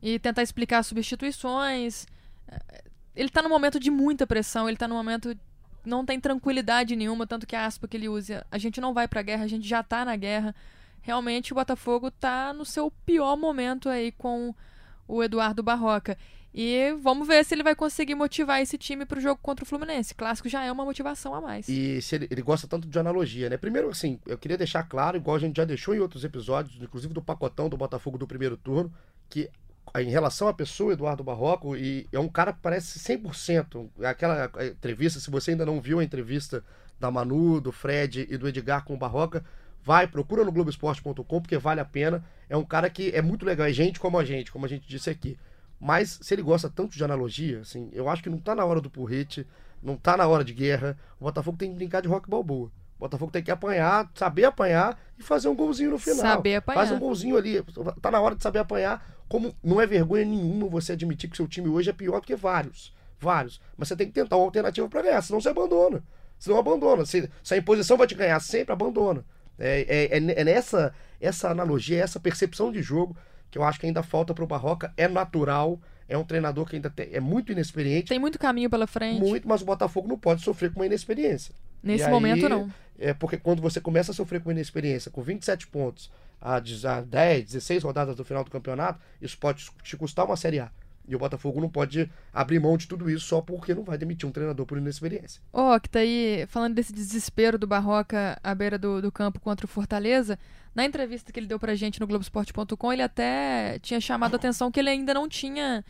[0.02, 2.06] E tentar explicar as substituições
[3.14, 5.36] ele tá num momento de muita pressão, ele tá num momento
[5.84, 9.08] não tem tranquilidade nenhuma, tanto que a aspa que ele usa, a gente não vai
[9.08, 10.54] pra guerra, a gente já tá na guerra.
[11.02, 14.54] Realmente o Botafogo tá no seu pior momento aí com
[15.08, 16.16] o Eduardo Barroca.
[16.52, 20.14] E vamos ver se ele vai conseguir motivar esse time pro jogo contra o Fluminense.
[20.14, 21.68] Clássico já é uma motivação a mais.
[21.68, 23.56] E ele, ele, gosta tanto de analogia, né?
[23.56, 27.14] Primeiro, assim, eu queria deixar claro, igual a gente já deixou em outros episódios, inclusive
[27.14, 28.92] do pacotão do Botafogo do primeiro turno,
[29.28, 29.48] que
[29.98, 33.88] em relação à pessoa, Eduardo Barroco, e é um cara que parece 100%.
[34.04, 36.64] Aquela entrevista, se você ainda não viu a entrevista
[36.98, 39.44] da Manu, do Fred e do Edgar com o Barroca,
[39.82, 42.24] vai, procura no Globoesporte.com, porque vale a pena.
[42.48, 44.86] É um cara que é muito legal, é gente como a gente, como a gente
[44.86, 45.38] disse aqui.
[45.80, 48.80] Mas se ele gosta tanto de analogia, assim, eu acho que não tá na hora
[48.80, 49.46] do porrete,
[49.82, 50.96] não tá na hora de guerra.
[51.18, 52.70] O Botafogo tem que brincar de rock balboa.
[53.00, 56.20] Botafogo tem que apanhar, saber apanhar e fazer um golzinho no final.
[56.20, 56.78] Saber apanhar.
[56.78, 57.64] Faz um golzinho ali.
[58.00, 61.48] Tá na hora de saber apanhar como não é vergonha nenhuma você admitir que seu
[61.48, 62.94] time hoje é pior do que vários.
[63.18, 63.60] Vários.
[63.76, 66.02] Mas você tem que tentar uma alternativa para ganhar, senão você abandona.
[66.38, 67.04] Senão abandona.
[67.04, 69.24] Se, se a imposição vai te ganhar sempre, abandona.
[69.58, 69.80] É,
[70.12, 73.16] é, é, é nessa essa analogia, essa percepção de jogo
[73.50, 74.92] que eu acho que ainda falta para o Barroca.
[74.96, 78.08] É natural, é um treinador que ainda tem, é muito inexperiente.
[78.08, 79.20] Tem muito caminho pela frente.
[79.20, 81.54] Muito, mas o Botafogo não pode sofrer com uma inexperiência.
[81.82, 82.70] Nesse e momento, aí, não.
[82.98, 87.82] É porque quando você começa a sofrer com inexperiência, com 27 pontos, a 10, 16
[87.82, 90.70] rodadas do final do campeonato, isso pode te custar uma Série A.
[91.08, 94.28] E o Botafogo não pode abrir mão de tudo isso só porque não vai demitir
[94.28, 95.42] um treinador por inexperiência.
[95.52, 99.40] Ó, oh, que tá aí falando desse desespero do Barroca à beira do, do campo
[99.40, 100.38] contra o Fortaleza.
[100.72, 104.70] Na entrevista que ele deu pra gente no Globoesporte.com, ele até tinha chamado a atenção
[104.70, 105.84] que ele ainda não tinha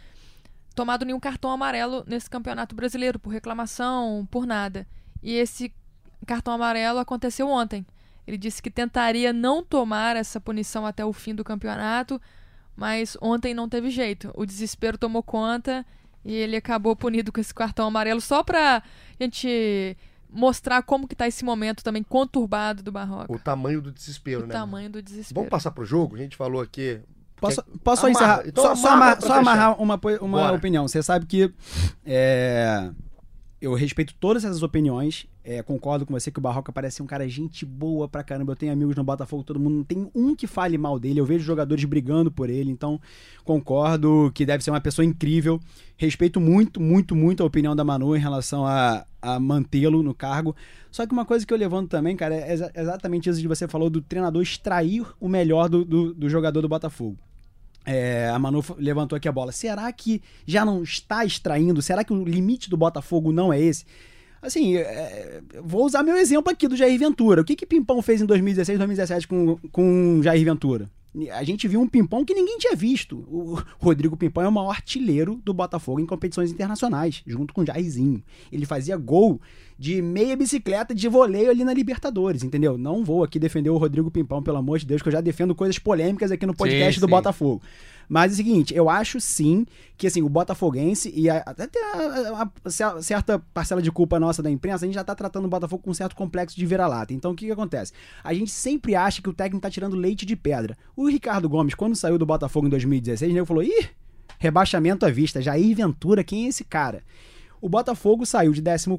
[0.75, 4.87] tomado nenhum cartão amarelo nesse campeonato brasileiro, por reclamação, por nada.
[5.23, 5.71] E esse
[6.27, 7.85] cartão amarelo aconteceu ontem.
[8.27, 12.21] Ele disse que tentaria não tomar essa punição até o fim do campeonato,
[12.77, 14.31] mas ontem não teve jeito.
[14.35, 15.85] O desespero tomou conta
[16.25, 18.83] e ele acabou punido com esse cartão amarelo só pra
[19.19, 19.97] gente
[20.33, 23.33] mostrar como que tá esse momento também conturbado do Barroca.
[23.33, 24.53] O tamanho do desespero, O né?
[24.53, 25.35] tamanho do desespero.
[25.41, 26.15] Vamos passar pro jogo?
[26.15, 27.01] A gente falou aqui.
[27.37, 28.25] Posso, Quer- posso só Amarra.
[28.25, 28.43] encerrar?
[28.49, 30.57] Então só, só amarra só amarrar uma, uma Bora.
[30.57, 30.87] opinião.
[30.87, 31.53] Você sabe que
[32.05, 32.91] é,
[33.61, 35.27] eu respeito todas essas opiniões.
[35.45, 38.53] é, concordo com você que o Barroca parece um cara gente boa pra caramba.
[38.53, 41.21] Eu tenho amigos no Botafogo, todo mundo não tem um que fale mal dele.
[41.21, 43.01] Eu vejo jogadores brigando por ele, então
[43.45, 45.61] concordo que deve ser uma pessoa incrível.
[45.97, 50.55] Respeito muito, muito, muito a opinião da Manu em relação a, a mantê-lo no cargo.
[50.91, 53.69] Só que uma coisa que eu levanto também, cara, é exa- exatamente isso que você
[53.69, 57.19] falou do treinador extrair o melhor do, do, do jogador do Botafogo.
[57.93, 59.51] É, a Manu levantou aqui a bola.
[59.51, 61.83] Será que já não está extraindo?
[61.83, 63.85] Será que o limite do Botafogo não é esse?
[64.41, 67.41] Assim, é, vou usar meu exemplo aqui do Jair Ventura.
[67.41, 70.89] O que que Pimpão fez em 2016, 2017 com, com Jair Ventura?
[71.33, 73.17] A gente viu um Pimpão que ninguém tinha visto.
[73.29, 77.67] O Rodrigo Pimpão é o maior artilheiro do Botafogo em competições internacionais, junto com o
[77.67, 78.23] Jairzinho.
[78.53, 79.41] Ele fazia gol
[79.81, 82.77] de meia bicicleta de voleio ali na Libertadores, entendeu?
[82.77, 85.55] Não vou aqui defender o Rodrigo Pimpão, pelo amor de Deus, que eu já defendo
[85.55, 87.11] coisas polêmicas aqui no podcast Sim, do sim.
[87.11, 87.63] Botafogo.
[88.07, 89.65] Mas é o seguinte, eu acho sim
[89.97, 94.21] que assim, o Botafoguense e até tem a- a- a cer- certa parcela de culpa
[94.21, 96.67] nossa da imprensa, a gente já tá tratando o Botafogo com um certo complexo de
[96.67, 97.15] vira-lata.
[97.15, 97.93] Então o que que acontece?
[98.23, 100.77] A gente sempre acha que o técnico tá tirando leite de pedra.
[100.95, 103.87] O Ricardo Gomes, quando saiu do Botafogo em 2016, né, falou: ih,
[104.39, 107.03] rebaixamento à vista, Jair Ventura, quem é esse cara?
[107.61, 108.99] O Botafogo saiu de 14º,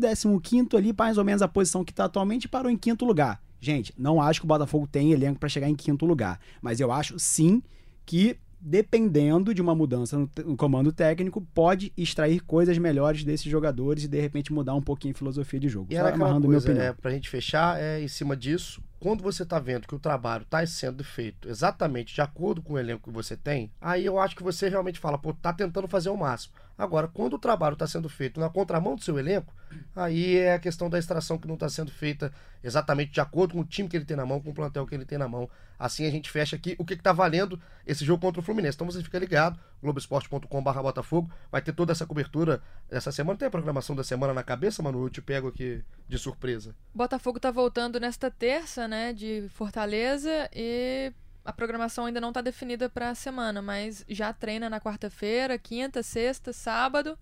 [0.00, 3.40] 15º ali, mais ou menos a posição que está atualmente, e parou em quinto lugar.
[3.60, 6.90] Gente, não acho que o Botafogo tem elenco para chegar em quinto lugar, mas eu
[6.92, 7.62] acho sim
[8.04, 14.04] que dependendo de uma mudança no, no comando técnico, pode extrair coisas melhores desses jogadores
[14.04, 15.92] e de repente mudar um pouquinho a filosofia de jogo.
[15.92, 16.86] E era amarrando minha coisa, opinião.
[16.86, 20.46] é, pra gente fechar, é em cima disso, quando você tá vendo que o trabalho
[20.46, 24.34] tá sendo feito exatamente de acordo com o elenco que você tem, aí eu acho
[24.34, 26.54] que você realmente fala, pô, tá tentando fazer o máximo.
[26.76, 29.54] Agora, quando o trabalho tá sendo feito na contramão do seu elenco,
[29.94, 32.32] aí é a questão da extração que não tá sendo feita
[32.64, 34.94] exatamente de acordo com o time que ele tem na mão, com o plantel que
[34.94, 35.48] ele tem na mão.
[35.78, 38.76] Assim a gente fecha aqui o que, que tá valendo esse jogo contra o Fluminense.
[38.76, 42.60] Então você fica ligado, globesport.com.br Botafogo, vai ter toda essa cobertura
[42.90, 43.38] essa semana.
[43.38, 45.04] Tem a programação da semana na cabeça, Manu?
[45.04, 46.74] Eu te pego aqui de surpresa.
[46.92, 51.12] Botafogo tá voltando nesta terça, né, de Fortaleza e
[51.44, 56.02] a programação ainda não tá definida para a semana, mas já treina na quarta-feira, quinta,
[56.02, 57.18] sexta, sábado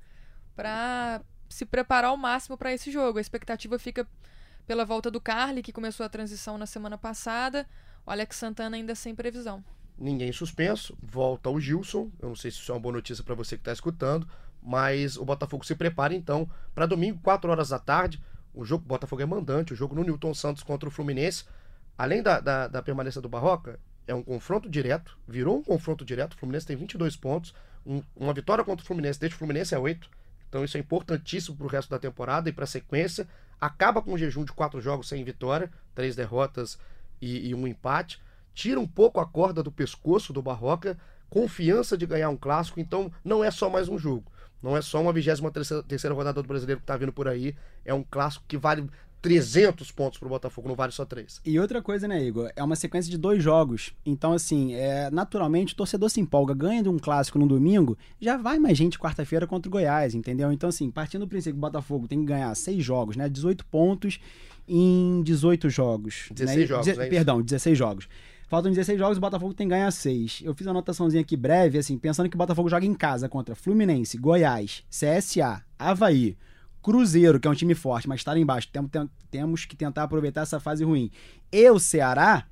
[0.54, 3.18] para se preparar ao máximo para esse jogo.
[3.18, 4.06] A expectativa fica
[4.66, 7.66] pela volta do Carly, que começou a transição na semana passada,
[8.06, 9.64] o Alex Santana ainda sem previsão.
[9.98, 12.10] Ninguém suspenso, volta o Gilson.
[12.20, 14.26] Eu não sei se isso é uma boa notícia para você que está escutando,
[14.62, 18.22] mas o Botafogo se prepara então para domingo, 4 horas da tarde.
[18.54, 21.44] O jogo Botafogo é mandante, o jogo no Newton Santos contra o Fluminense.
[21.98, 26.34] Além da, da, da permanência do Barroca, é um confronto direto, virou um confronto direto.
[26.34, 27.54] O Fluminense tem 22 pontos,
[27.86, 30.08] um- uma vitória contra o Fluminense, deixa o Fluminense é 8.
[30.48, 33.26] Então isso é importantíssimo para o resto da temporada e para a sequência.
[33.60, 36.78] Acaba com um jejum de quatro jogos sem vitória, três derrotas
[37.20, 38.20] e, e um empate.
[38.54, 40.98] Tira um pouco a corda do pescoço do Barroca,
[41.30, 42.80] confiança de ganhar um clássico.
[42.80, 44.30] Então não é só mais um jogo.
[44.62, 47.56] Não é só uma 23 terceira rodada do brasileiro que está vindo por aí.
[47.84, 48.88] É um clássico que vale
[49.22, 51.40] 300 pontos para o Botafogo, não vale só 3.
[51.46, 52.50] E outra coisa, né, Igor?
[52.56, 53.94] É uma sequência de dois jogos.
[54.04, 56.52] Então, assim, é, naturalmente o torcedor se empolga.
[56.52, 60.52] Ganha de um clássico no domingo, já vai mais gente quarta-feira contra o Goiás, entendeu?
[60.52, 63.28] Então, assim, partindo do princípio que o Botafogo tem que ganhar seis jogos, né?
[63.28, 64.18] 18 pontos
[64.68, 66.28] em 18 jogos.
[66.32, 66.66] 16 né?
[66.66, 67.06] jogos, Deze- é?
[67.06, 68.08] Perdão, 16 jogos.
[68.48, 70.42] Faltam 16 jogos, o Botafogo tem que ganhar 6.
[70.44, 73.54] Eu fiz uma anotaçãozinha aqui breve, assim, pensando que o Botafogo joga em casa contra
[73.54, 76.36] Fluminense, Goiás, CSA, Havaí,
[76.82, 78.68] Cruzeiro, que é um time forte, mas está lá embaixo.
[78.72, 81.10] Tem- tem- temos que tentar aproveitar essa fase ruim.
[81.50, 82.44] E o Ceará,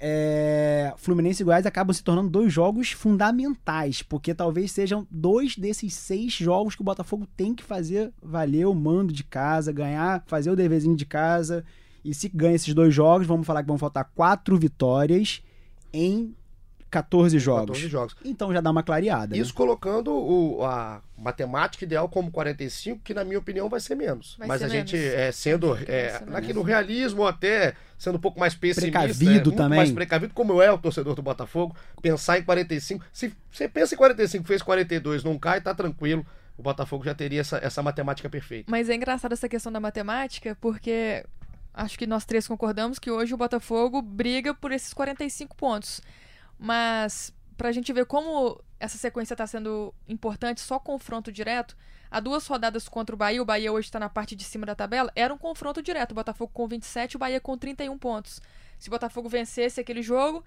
[0.00, 5.92] é, Fluminense e Goiás acabam se tornando dois jogos fundamentais, porque talvez sejam dois desses
[5.94, 10.50] seis jogos que o Botafogo tem que fazer valer o mando de casa, ganhar, fazer
[10.50, 11.64] o deverzinho de casa.
[12.04, 15.42] E se ganha esses dois jogos, vamos falar que vão faltar quatro vitórias
[15.92, 16.34] em
[16.90, 17.66] 14 jogos.
[17.66, 18.16] 14 jogos.
[18.24, 19.34] Então já dá uma clareada.
[19.34, 19.40] né?
[19.42, 24.36] Isso colocando o- a matemática ideal como 45, que na minha opinião vai ser menos.
[24.38, 25.14] Vai Mas ser a gente, menos.
[25.14, 26.20] é, sendo é,
[26.54, 29.76] no realismo, ou até sendo um pouco mais pessimista, Precavido é, muito também.
[29.78, 33.04] mais precavido, como é o torcedor do Botafogo, pensar em 45.
[33.12, 36.24] Se você pensa em 45, fez 42, não cai, tá tranquilo.
[36.56, 38.70] O Botafogo já teria essa, essa matemática perfeita.
[38.70, 41.24] Mas é engraçado essa questão da matemática, porque
[41.74, 46.00] acho que nós três concordamos que hoje o Botafogo briga por esses 45 pontos.
[46.58, 51.76] Mas pra gente ver como essa sequência tá sendo importante, só confronto direto,
[52.10, 54.74] há duas rodadas contra o Bahia, o Bahia hoje está na parte de cima da
[54.74, 58.40] tabela, era um confronto direto, o Botafogo com 27 o Bahia com 31 pontos.
[58.78, 60.44] Se o Botafogo vencesse aquele jogo,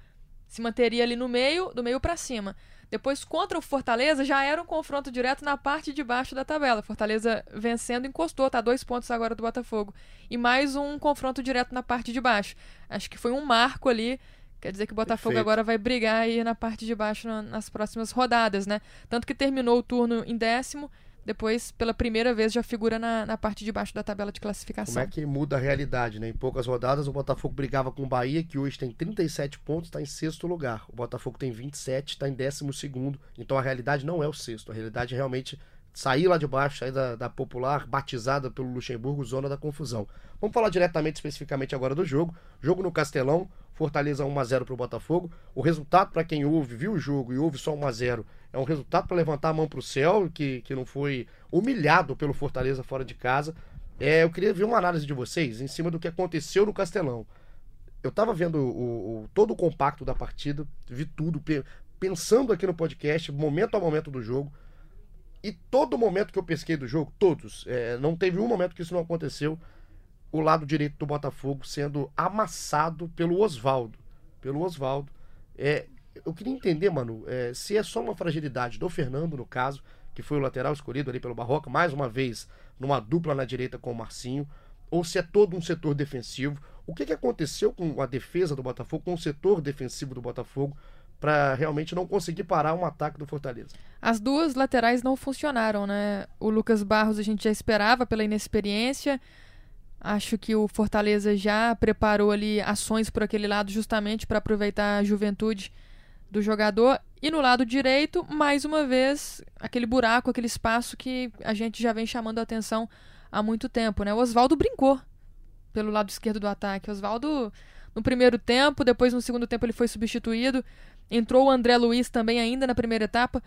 [0.47, 2.56] se manteria ali no meio, do meio para cima.
[2.89, 6.82] Depois, contra o Fortaleza, já era um confronto direto na parte de baixo da tabela.
[6.82, 9.93] Fortaleza vencendo, encostou, tá dois pontos agora do Botafogo.
[10.30, 12.54] E mais um confronto direto na parte de baixo.
[12.89, 14.19] Acho que foi um marco ali.
[14.62, 15.41] Quer dizer que o Botafogo Perfeito.
[15.41, 18.80] agora vai brigar aí na parte de baixo na- nas próximas rodadas, né?
[19.10, 20.89] Tanto que terminou o turno em décimo,
[21.26, 24.93] depois, pela primeira vez, já figura na, na parte de baixo da tabela de classificação.
[24.95, 26.30] Como é que muda a realidade, né?
[26.30, 30.02] Em poucas rodadas, o Botafogo brigava com o Bahia, que hoje tem 37 pontos, está
[30.02, 30.84] em sexto lugar.
[30.89, 33.19] O Botafogo tem 27, está em décimo segundo.
[33.38, 34.71] Então a realidade não é o sexto.
[34.71, 35.60] A realidade é realmente
[35.93, 40.08] sair lá de baixo, sair da, da popular, batizada pelo Luxemburgo, zona da confusão.
[40.39, 42.34] Vamos falar diretamente, especificamente agora do jogo.
[42.60, 45.31] Jogo no Castelão, Fortaleza 1x0 para o Botafogo.
[45.55, 49.07] O resultado, para quem ouve, viu o jogo e ouve só 1x0, é um resultado
[49.07, 53.03] para levantar a mão para o céu, que, que não foi humilhado pelo Fortaleza fora
[53.05, 53.55] de casa.
[53.99, 57.25] É, eu queria ver uma análise de vocês em cima do que aconteceu no Castelão.
[58.03, 61.63] Eu tava vendo o, o- todo o compacto da partida, vi tudo, pe-
[61.99, 64.51] pensando aqui no podcast, momento a momento do jogo.
[65.43, 68.81] E todo momento que eu pesquei do jogo, todos, é, não teve um momento que
[68.81, 69.57] isso não aconteceu.
[70.32, 73.98] O lado direito do Botafogo sendo amassado pelo Oswaldo.
[74.39, 75.12] Pelo Oswaldo.
[75.58, 75.88] É,
[76.26, 80.22] eu queria entender, mano, é, se é só uma fragilidade do Fernando, no caso, que
[80.22, 82.48] foi o lateral escolhido ali pelo Barroca, mais uma vez
[82.80, 84.48] numa dupla na direita com o Marcinho,
[84.89, 86.62] ou se é todo um setor defensivo.
[86.86, 90.76] O que, que aconteceu com a defesa do Botafogo, com o setor defensivo do Botafogo,
[91.20, 93.70] para realmente não conseguir parar um ataque do Fortaleza?
[94.02, 96.26] As duas laterais não funcionaram, né?
[96.39, 99.22] O Lucas Barros a gente já esperava pela inexperiência.
[100.04, 105.04] Acho que o Fortaleza já preparou ali ações por aquele lado justamente para aproveitar a
[105.04, 105.72] juventude
[106.30, 107.00] do jogador.
[107.22, 111.94] E no lado direito, mais uma vez, aquele buraco, aquele espaço que a gente já
[111.94, 112.90] vem chamando a atenção
[113.32, 114.12] há muito tempo, né?
[114.12, 115.00] O Oswaldo brincou
[115.72, 116.90] pelo lado esquerdo do ataque.
[116.90, 117.54] Oswaldo
[117.94, 120.66] no primeiro tempo, depois no segundo tempo ele foi substituído.
[121.12, 123.44] Entrou o André Luiz também ainda na primeira etapa.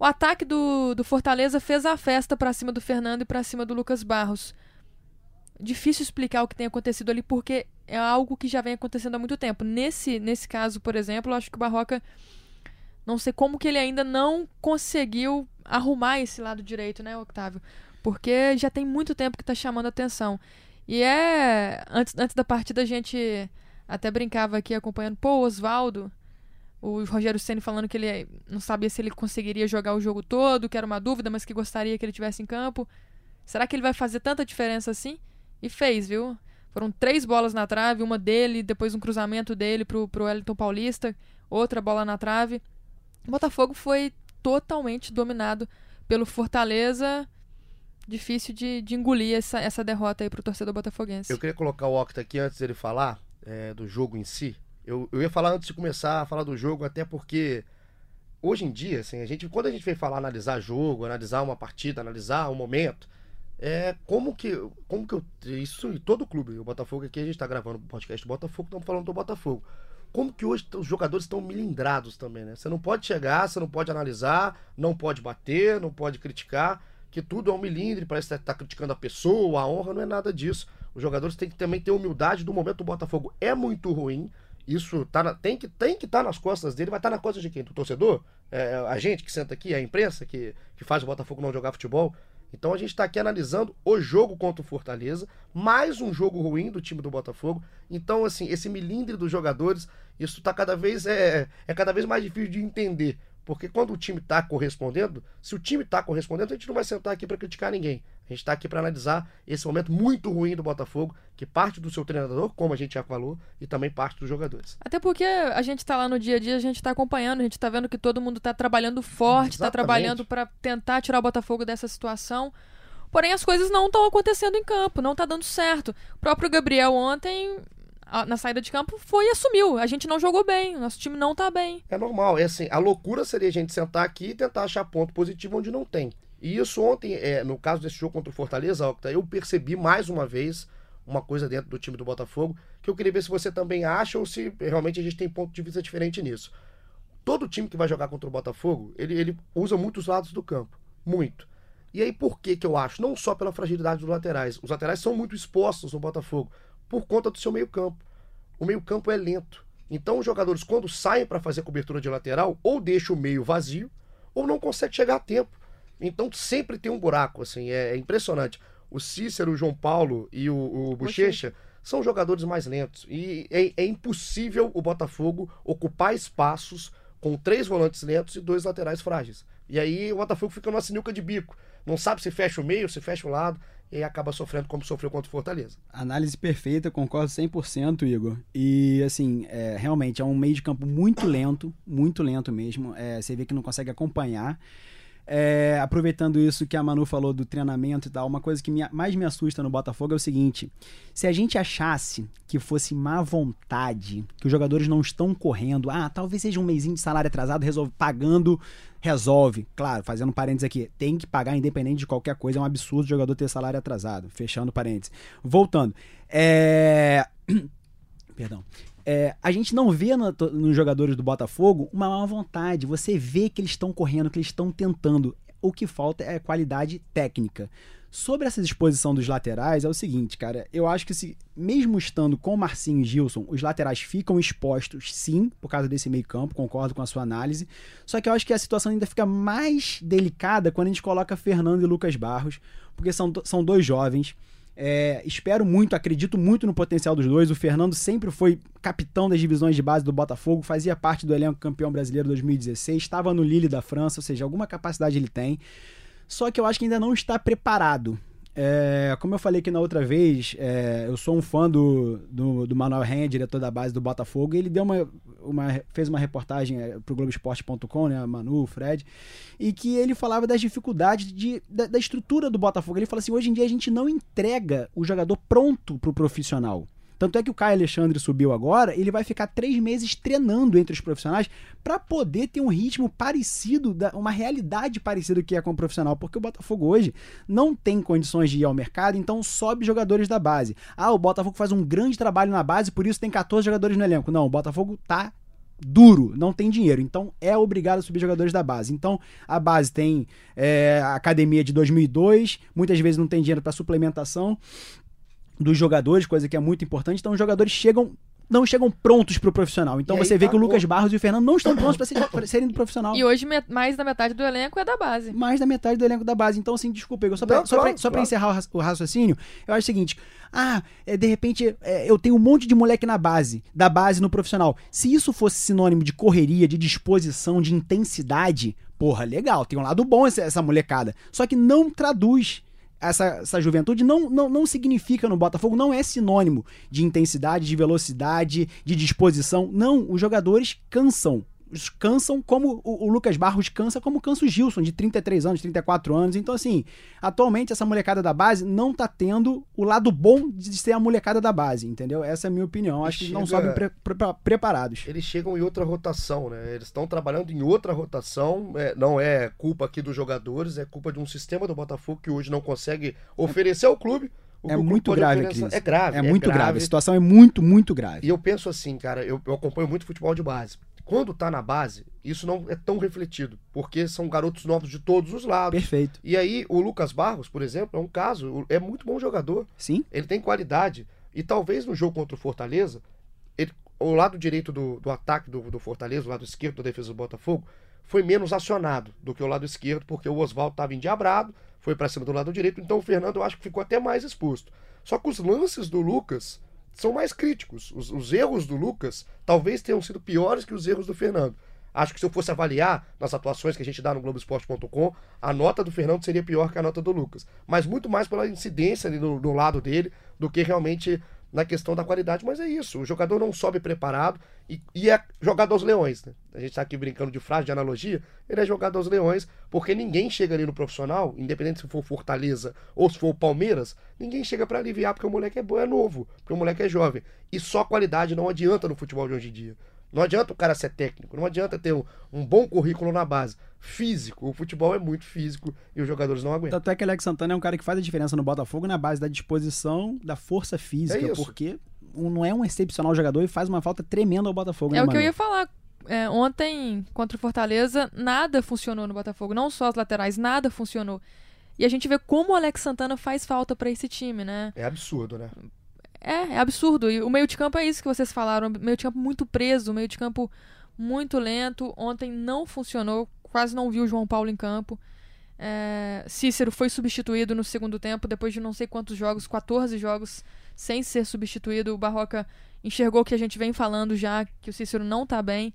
[0.00, 3.64] O ataque do, do Fortaleza fez a festa pra cima do Fernando e pra cima
[3.64, 4.52] do Lucas Barros.
[5.60, 9.18] Difícil explicar o que tem acontecido ali porque é algo que já vem acontecendo há
[9.18, 9.64] muito tempo.
[9.64, 12.02] Nesse, nesse caso, por exemplo, eu acho que o Barroca
[13.06, 17.60] não sei como que ele ainda não conseguiu arrumar esse lado direito, né, Octávio?
[18.02, 20.38] Porque já tem muito tempo que tá chamando atenção.
[20.86, 21.84] E é.
[21.88, 23.48] Antes, antes da partida a gente
[23.86, 25.16] até brincava aqui acompanhando.
[25.16, 26.10] Pô, Oswaldo.
[26.80, 30.68] O Rogério Ceni falando que ele não sabia se ele conseguiria jogar o jogo todo,
[30.68, 32.88] que era uma dúvida, mas que gostaria que ele tivesse em campo.
[33.44, 35.18] Será que ele vai fazer tanta diferença assim?
[35.62, 36.36] E fez, viu?
[36.70, 41.14] Foram três bolas na trave, uma dele, depois um cruzamento dele pro, pro Wellington Paulista,
[41.48, 42.60] outra bola na trave.
[43.26, 45.68] O Botafogo foi totalmente dominado
[46.08, 47.28] pelo Fortaleza.
[48.08, 51.32] Difícil de, de engolir essa, essa derrota aí pro torcedor botafoguense.
[51.32, 54.56] Eu queria colocar o Octa aqui antes dele falar é, do jogo em si.
[54.84, 57.64] Eu, eu ia falar antes de começar a falar do jogo, até porque
[58.40, 61.54] hoje em dia, assim, a gente, quando a gente vem falar analisar jogo, analisar uma
[61.54, 63.08] partida, analisar um momento,
[63.64, 67.38] é como que, como que eu, isso em todo clube, o Botafogo aqui a gente
[67.38, 69.62] tá gravando o podcast do Botafogo, estamos falando do Botafogo.
[70.12, 72.56] Como que hoje os jogadores estão milindrados também, né?
[72.56, 77.22] Você não pode chegar, você não pode analisar, não pode bater, não pode criticar, que
[77.22, 80.32] tudo é um milindre, parece que tá criticando a pessoa, a honra, não é nada
[80.32, 80.66] disso.
[80.92, 83.32] Os jogadores têm que também ter humildade do momento do Botafogo.
[83.40, 84.28] É muito ruim.
[84.66, 86.90] Isso tá na- tem que tem que estar nas costas dele.
[86.90, 87.62] Vai estar nas costas de quem?
[87.62, 88.22] Do torcedor?
[88.50, 91.72] É, a gente que senta aqui, a imprensa que, que faz o Botafogo não jogar
[91.72, 92.14] futebol.
[92.52, 96.70] Então a gente está aqui analisando o jogo contra o Fortaleza, mais um jogo ruim
[96.70, 97.62] do time do Botafogo.
[97.90, 99.88] Então, assim, esse milindre dos jogadores,
[100.18, 103.18] isso tá cada vez é, é cada vez mais difícil de entender.
[103.44, 106.84] Porque quando o time tá correspondendo, se o time tá correspondendo, a gente não vai
[106.84, 108.02] sentar aqui para criticar ninguém.
[108.32, 111.90] A gente tá aqui para analisar esse momento muito ruim do Botafogo, que parte do
[111.90, 114.76] seu treinador, como a gente já falou, e também parte dos jogadores.
[114.80, 117.42] Até porque a gente tá lá no dia a dia, a gente tá acompanhando, a
[117.42, 119.72] gente tá vendo que todo mundo tá trabalhando forte, tá Exatamente.
[119.72, 122.52] trabalhando pra tentar tirar o Botafogo dessa situação.
[123.10, 125.94] Porém, as coisas não estão acontecendo em campo, não tá dando certo.
[126.14, 127.58] O próprio Gabriel ontem,
[128.26, 129.76] na saída de campo, foi e assumiu.
[129.76, 131.84] A gente não jogou bem, o nosso time não tá bem.
[131.90, 135.12] É normal, é assim, a loucura seria a gente sentar aqui e tentar achar ponto
[135.12, 136.10] positivo onde não tem.
[136.42, 140.26] E isso ontem, é, no caso desse jogo contra o Fortaleza, eu percebi mais uma
[140.26, 140.68] vez
[141.06, 144.18] uma coisa dentro do time do Botafogo, que eu queria ver se você também acha
[144.18, 146.52] ou se realmente a gente tem ponto de vista diferente nisso.
[147.24, 150.76] Todo time que vai jogar contra o Botafogo, ele, ele usa muitos lados do campo.
[151.06, 151.46] Muito.
[151.94, 153.00] E aí, por que que eu acho?
[153.00, 154.58] Não só pela fragilidade dos laterais.
[154.60, 156.50] Os laterais são muito expostos no Botafogo,
[156.88, 158.04] por conta do seu meio campo.
[158.58, 159.64] O meio campo é lento.
[159.88, 163.88] Então os jogadores, quando saem para fazer cobertura de lateral, ou deixam o meio vazio,
[164.34, 165.61] ou não conseguem chegar a tempo.
[166.00, 168.60] Então sempre tem um buraco, assim, é, é impressionante.
[168.90, 173.06] O Cícero, o João Paulo e o, o Bochecha são jogadores mais lentos.
[173.08, 179.00] E é, é impossível o Botafogo ocupar espaços com três volantes lentos e dois laterais
[179.00, 179.44] frágeis.
[179.68, 181.56] E aí o Botafogo fica numa sinuca de bico.
[181.86, 183.58] Não sabe se fecha o meio, se fecha o lado,
[183.90, 185.76] e acaba sofrendo como sofreu contra o Fortaleza.
[185.92, 188.38] Análise perfeita, concordo 100%, Igor.
[188.54, 192.94] E, assim, é, realmente é um meio de campo muito lento, muito lento mesmo.
[192.96, 194.58] É, você vê que não consegue acompanhar.
[195.24, 198.86] É, aproveitando isso que a Manu falou do treinamento e tal, uma coisa que me,
[198.90, 200.70] mais me assusta no Botafogo é o seguinte:
[201.14, 206.10] se a gente achasse que fosse má vontade, que os jogadores não estão correndo, ah,
[206.10, 208.60] talvez seja um mêsinho de salário atrasado, resolve pagando,
[209.00, 209.66] resolve.
[209.76, 213.08] Claro, fazendo parênteses aqui, tem que pagar independente de qualquer coisa, é um absurdo o
[213.08, 214.28] jogador ter salário atrasado.
[214.28, 215.12] Fechando parênteses.
[215.42, 215.94] Voltando.
[216.28, 217.26] É.
[218.34, 218.64] Perdão
[219.04, 222.86] é, a gente não vê no, nos jogadores do Botafogo uma má vontade.
[222.86, 225.36] Você vê que eles estão correndo, que eles estão tentando.
[225.60, 227.70] O que falta é qualidade técnica.
[228.10, 230.66] Sobre essa disposição dos laterais, é o seguinte, cara.
[230.70, 235.50] Eu acho que se, mesmo estando com Marcinho e Gilson, os laterais ficam expostos, sim,
[235.60, 237.66] por causa desse meio-campo, concordo com a sua análise.
[238.04, 241.36] Só que eu acho que a situação ainda fica mais delicada quando a gente coloca
[241.38, 242.60] Fernando e Lucas Barros,
[242.94, 244.36] porque são, são dois jovens
[244.76, 247.50] é, espero muito, acredito muito no potencial dos dois.
[247.50, 251.58] O Fernando sempre foi capitão das divisões de base do Botafogo, fazia parte do elenco
[251.58, 255.58] campeão brasileiro 2016, estava no Lille da França, ou seja, alguma capacidade ele tem.
[256.26, 258.18] Só que eu acho que ainda não está preparado.
[258.54, 262.66] É, como eu falei aqui na outra vez, é, eu sou um fã do, do,
[262.66, 265.08] do Manuel Renha, diretor da base do Botafogo, e ele deu uma,
[265.40, 269.06] uma, fez uma reportagem é, para o Globoesporte.com, né, Manu, Fred,
[269.58, 272.98] e que ele falava das dificuldades de, da, da estrutura do Botafogo.
[272.98, 276.14] Ele falou assim: hoje em dia a gente não entrega o jogador pronto para o
[276.14, 276.86] profissional.
[277.22, 280.92] Tanto é que o Caio Alexandre subiu agora, ele vai ficar três meses treinando entre
[280.92, 281.48] os profissionais
[281.84, 286.36] para poder ter um ritmo parecido, uma realidade parecida que é com o profissional, porque
[286.36, 287.14] o Botafogo hoje
[287.46, 290.74] não tem condições de ir ao mercado, então sobe jogadores da base.
[290.96, 294.02] Ah, o Botafogo faz um grande trabalho na base, por isso tem 14 jogadores no
[294.02, 294.32] elenco.
[294.32, 295.32] Não, o Botafogo tá
[295.84, 297.00] duro, não tem dinheiro.
[297.00, 298.92] Então é obrigado a subir jogadores da base.
[298.92, 303.72] Então a base tem é, a academia de 2002, muitas vezes não tem dinheiro para
[303.72, 304.56] suplementação
[305.62, 307.20] dos jogadores, coisa que é muito importante.
[307.20, 308.12] Então os jogadores chegam
[308.52, 309.98] não chegam prontos para o profissional.
[309.98, 312.68] Então você vê que o Lucas Barros e o Fernando não estão prontos para serem
[312.68, 313.16] do profissional.
[313.16, 315.32] E hoje mais da metade do elenco é da base.
[315.32, 316.58] Mais da metade do elenco da base.
[316.58, 318.20] Então, assim, desculpa, Igor, só para claro, claro.
[318.20, 320.18] encerrar o raciocínio, eu acho o seguinte:
[320.52, 324.20] ah, é, de repente é, eu tenho um monte de moleque na base, da base
[324.20, 324.76] no profissional.
[324.90, 330.04] Se isso fosse sinônimo de correria, de disposição, de intensidade, porra, legal, tem um lado
[330.04, 331.14] bom essa, essa molecada.
[331.32, 332.62] Só que não traduz
[333.02, 337.76] essa, essa juventude não, não, não significa no Botafogo, não é sinônimo de intensidade, de
[337.76, 339.68] velocidade, de disposição.
[339.72, 341.44] Não, os jogadores cansam
[341.98, 346.14] cansam como o, o, Lucas Barros cansa, como cansa o Gilson, de 33 anos, 34
[346.14, 346.36] anos.
[346.36, 346.84] Então, assim,
[347.20, 351.40] atualmente essa molecada da base não tá tendo o lado bom de ser a molecada
[351.40, 352.22] da base, entendeu?
[352.22, 353.04] Essa é a minha opinião.
[353.04, 354.14] Acho que não sobem pre pre
[354.44, 355.04] preparados.
[355.06, 356.74] Eles chegam em outra rotação, né?
[356.74, 358.72] Eles estão trabalhando em outra rotação.
[358.76, 362.30] É, não é culpa aqui dos jogadores, é culpa de um sistema do Botafogo que
[362.30, 364.30] hoje não consegue oferecer ao clube
[364.68, 365.72] é muito grave, Cris.
[365.72, 366.16] É grave.
[366.16, 366.58] É, é muito grave.
[366.58, 366.78] grave.
[366.78, 368.26] A situação é muito, muito grave.
[368.26, 370.78] E eu penso assim, cara, eu, eu acompanho muito futebol de base.
[371.04, 375.32] Quando tá na base, isso não é tão refletido, porque são garotos novos de todos
[375.32, 375.80] os lados.
[375.80, 376.20] Perfeito.
[376.22, 379.66] E aí, o Lucas Barros, por exemplo, é um caso, é muito bom jogador.
[379.76, 380.04] Sim.
[380.12, 381.06] Ele tem qualidade.
[381.34, 383.02] E talvez no jogo contra o Fortaleza,
[383.58, 387.08] ele, o lado direito do, do ataque do, do Fortaleza, o lado esquerdo da defesa
[387.08, 387.66] do Botafogo,
[388.04, 392.08] foi menos acionado do que o lado esquerdo, porque o Oswaldo estava endiabrado, foi para
[392.08, 394.72] cima do lado direito, então o Fernando eu acho que ficou até mais exposto.
[395.02, 396.60] Só que os lances do Lucas
[396.94, 397.92] são mais críticos.
[397.94, 401.54] Os, os, erros do Lucas talvez tenham sido piores que os erros do Fernando.
[401.94, 405.52] Acho que se eu fosse avaliar nas atuações que a gente dá no Globoesporte.com, a
[405.52, 407.46] nota do Fernando seria pior que a nota do Lucas.
[407.66, 411.22] Mas muito mais pela incidência ali no, no lado dele do que realmente
[411.52, 413.00] na questão da qualidade, mas é isso.
[413.00, 416.24] O jogador não sobe preparado e, e é jogado aos leões.
[416.24, 416.32] Né?
[416.54, 418.22] A gente está aqui brincando de frase, de analogia.
[418.48, 422.74] Ele é jogado aos leões, porque ninguém chega ali no profissional, independente se for Fortaleza
[422.94, 426.26] ou se for Palmeiras, ninguém chega para aliviar porque o moleque é, bom, é novo,
[426.38, 427.22] porque o moleque é jovem.
[427.50, 429.76] E só qualidade não adianta no futebol de hoje em dia.
[430.12, 433.56] Não adianta o cara ser técnico, não adianta ter um, um, bom currículo na base.
[433.84, 436.78] Físico, o futebol é muito físico e os jogadores não aguentam.
[436.78, 438.96] Tanto é que Alex Santana é um cara que faz a diferença no Botafogo na
[438.96, 441.78] base da disposição, da força física, é porque
[442.14, 444.94] não é um excepcional jogador e faz uma falta tremenda ao Botafogo.
[444.94, 445.68] É né, o que eu ia falar.
[446.06, 449.52] É, ontem, contra o Fortaleza, nada funcionou no Botafogo.
[449.52, 451.20] Não só as laterais, nada funcionou.
[451.78, 454.72] E a gente vê como o Alex Santana faz falta para esse time, né?
[454.76, 455.50] É absurdo, né?
[456.22, 457.10] é, é absurdo.
[457.10, 458.70] E o meio de campo é isso que vocês falaram.
[458.70, 460.50] Meio de campo muito preso, meio de campo
[460.96, 461.92] muito lento.
[461.96, 464.98] Ontem não funcionou, quase não viu o João Paulo em campo.
[465.58, 470.42] É, Cícero foi substituído no segundo tempo, depois de não sei quantos jogos, 14 jogos
[470.74, 471.94] sem ser substituído.
[471.94, 472.46] O Barroca
[472.82, 475.72] enxergou que a gente vem falando já, que o Cícero não tá bem.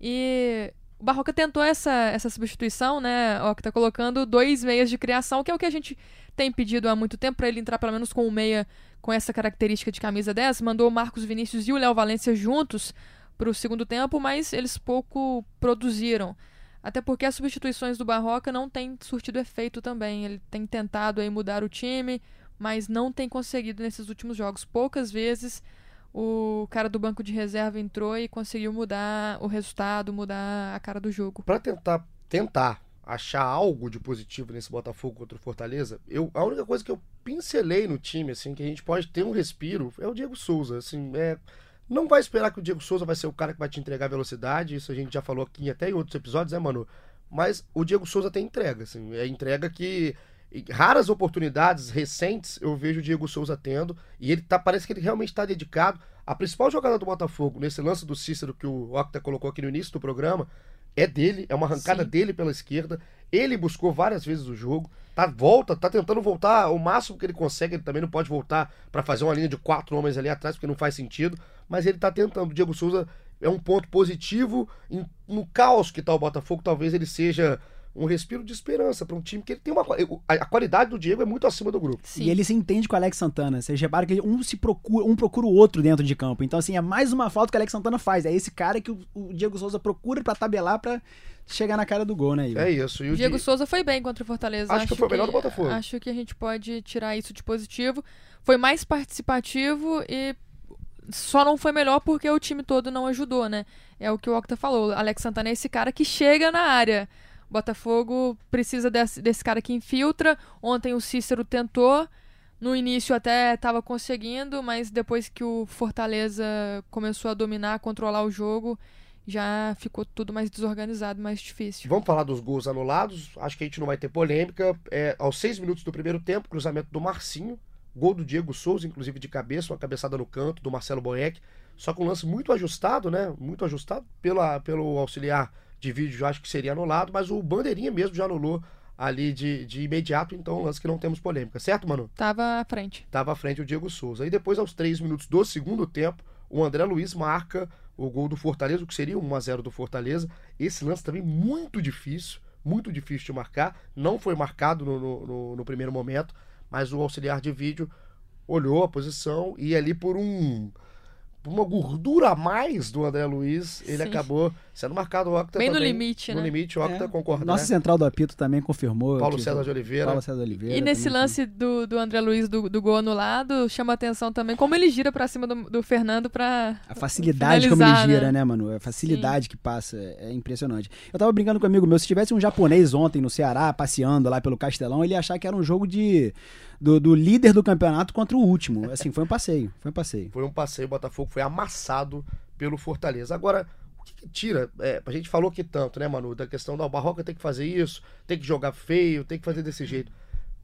[0.00, 3.42] E o Barroca tentou essa, essa substituição, né?
[3.42, 5.98] Ó, que tá colocando dois meias de criação, que é o que a gente
[6.36, 8.66] tem pedido há muito tempo para ele entrar pelo menos com um meia
[9.02, 10.62] com essa característica de camisa 10.
[10.62, 12.94] Mandou o Marcos Vinícius e o Léo Valência juntos
[13.36, 16.36] para o segundo tempo, mas eles pouco produziram.
[16.82, 20.24] Até porque as substituições do Barroca não têm surtido efeito também.
[20.24, 22.22] Ele tem tentado aí mudar o time,
[22.58, 24.64] mas não tem conseguido nesses últimos jogos.
[24.64, 25.62] Poucas vezes
[26.12, 31.00] o cara do banco de reserva entrou e conseguiu mudar o resultado, mudar a cara
[31.00, 31.42] do jogo.
[31.42, 36.64] Para tentar tentar achar algo de positivo nesse Botafogo contra o Fortaleza, eu a única
[36.64, 40.06] coisa que eu pincelei no time assim que a gente pode ter um respiro é
[40.06, 41.36] o Diego Souza, assim, é
[41.90, 44.08] não vai esperar que o Diego Souza vai ser o cara que vai te entregar
[44.08, 46.86] velocidade, isso a gente já falou aqui até em outros episódios, né, mano?
[47.28, 50.14] Mas o Diego Souza tem entrega, assim, é entrega que
[50.70, 55.00] raras oportunidades recentes eu vejo o Diego Souza tendo e ele tá parece que ele
[55.00, 56.00] realmente está dedicado.
[56.26, 59.68] A principal jogada do Botafogo nesse lance do Cícero que o Octa colocou aqui no
[59.68, 60.46] início do programa
[60.96, 62.10] é dele, é uma arrancada Sim.
[62.10, 63.00] dele pela esquerda.
[63.30, 67.32] Ele buscou várias vezes o jogo, tá volta, tá tentando voltar o máximo que ele
[67.32, 67.76] consegue.
[67.76, 70.66] Ele também não pode voltar para fazer uma linha de quatro homens ali atrás porque
[70.66, 71.38] não faz sentido
[71.70, 72.50] mas ele está tentando.
[72.50, 73.06] O Diego Souza
[73.40, 74.68] é um ponto positivo.
[75.26, 77.60] No caos que está o Botafogo, talvez ele seja
[77.94, 79.84] um respiro de esperança para um time que ele tem uma.
[80.28, 82.00] A, qualidade do Diego é muito acima do grupo.
[82.04, 82.24] Sim.
[82.24, 83.60] E ele se entende com o Alex Santana.
[83.60, 86.44] Você repara que um se procura, um procura o outro dentro de campo.
[86.44, 88.24] Então, assim, é mais uma falta que o Alex Santana faz.
[88.24, 91.02] É esse cara que o, o Diego Souza procura para tabelar para
[91.46, 92.62] chegar na cara do gol, né, Igor?
[92.62, 93.04] É isso.
[93.04, 93.42] E o Diego Di...
[93.42, 94.72] Souza foi bem contra o Fortaleza.
[94.72, 95.68] Acho, acho que foi o melhor do Botafogo.
[95.68, 98.04] Acho que a gente pode tirar isso de positivo.
[98.42, 100.34] Foi mais participativo e
[101.10, 103.66] só não foi melhor porque o time todo não ajudou, né?
[103.98, 104.92] É o que o Octa falou.
[104.92, 107.08] Alex Santana é esse cara que chega na área.
[107.50, 110.38] Botafogo precisa desse, desse cara que infiltra.
[110.62, 112.08] Ontem o Cícero tentou.
[112.60, 116.44] No início até estava conseguindo, mas depois que o Fortaleza
[116.90, 118.78] começou a dominar, a controlar o jogo,
[119.26, 121.88] já ficou tudo mais desorganizado, mais difícil.
[121.88, 123.30] Vamos falar dos gols anulados.
[123.38, 124.78] Acho que a gente não vai ter polêmica.
[124.90, 127.58] É, aos seis minutos do primeiro tempo, cruzamento do Marcinho.
[127.96, 131.40] Gol do Diego Souza, inclusive de cabeça, uma cabeçada no canto do Marcelo Boeck.
[131.76, 133.34] Só com um lance muito ajustado, né?
[133.38, 137.90] Muito ajustado pela, pelo auxiliar de vídeo, já acho que seria anulado, mas o Bandeirinha
[137.90, 138.62] mesmo já anulou
[138.96, 142.10] ali de, de imediato, então um lance que não temos polêmica, certo, Manu?
[142.14, 143.06] Tava à frente.
[143.10, 144.26] Tava à frente o Diego Souza.
[144.26, 148.36] E depois, aos três minutos do segundo tempo, o André Luiz marca o gol do
[148.36, 150.28] Fortaleza, o que seria 1 a 0 do Fortaleza.
[150.58, 153.74] Esse lance também muito difícil, muito difícil de marcar.
[153.96, 156.34] Não foi marcado no, no, no, no primeiro momento
[156.70, 157.90] mas o auxiliar de vídeo
[158.46, 160.70] olhou a posição e ali por um
[161.46, 164.08] uma gordura a mais do André Luiz, ele Sim.
[164.08, 166.44] acabou sendo marcado o Octa Bem também, no limite, no né?
[166.44, 167.08] limite, o Octa é.
[167.08, 167.44] concorda.
[167.44, 167.68] Nossa né?
[167.68, 169.18] central do apito também confirmou.
[169.18, 170.06] Paulo César de Oliveira.
[170.06, 170.76] Paulo César Oliveira.
[170.76, 174.74] E nesse lance do, do André Luiz do, do gol anulado, chama atenção também como
[174.74, 178.44] ele gira para cima do, do Fernando para A facilidade como ele gira, né, né
[178.44, 178.74] mano?
[178.74, 179.50] A facilidade Sim.
[179.50, 180.90] que passa é impressionante.
[181.12, 184.28] Eu tava brincando com um amigo meu, se tivesse um japonês ontem no Ceará, passeando
[184.28, 186.32] lá pelo Castelão, ele ia achar que era um jogo de
[186.80, 188.90] do, do, líder do campeonato contra o último.
[188.90, 189.72] Assim, foi um passeio.
[189.80, 190.30] Foi um passeio.
[190.30, 190.86] Foi um passeio.
[190.86, 192.24] O Botafogo foi amassado
[192.56, 193.34] pelo Fortaleza.
[193.34, 193.66] Agora,
[193.98, 194.70] o que, que tira?
[194.80, 196.34] É, a gente falou que tanto, né, Manu?
[196.34, 199.62] Da questão da Barroca tem que fazer isso, tem que jogar feio, tem que fazer
[199.62, 200.10] desse jeito.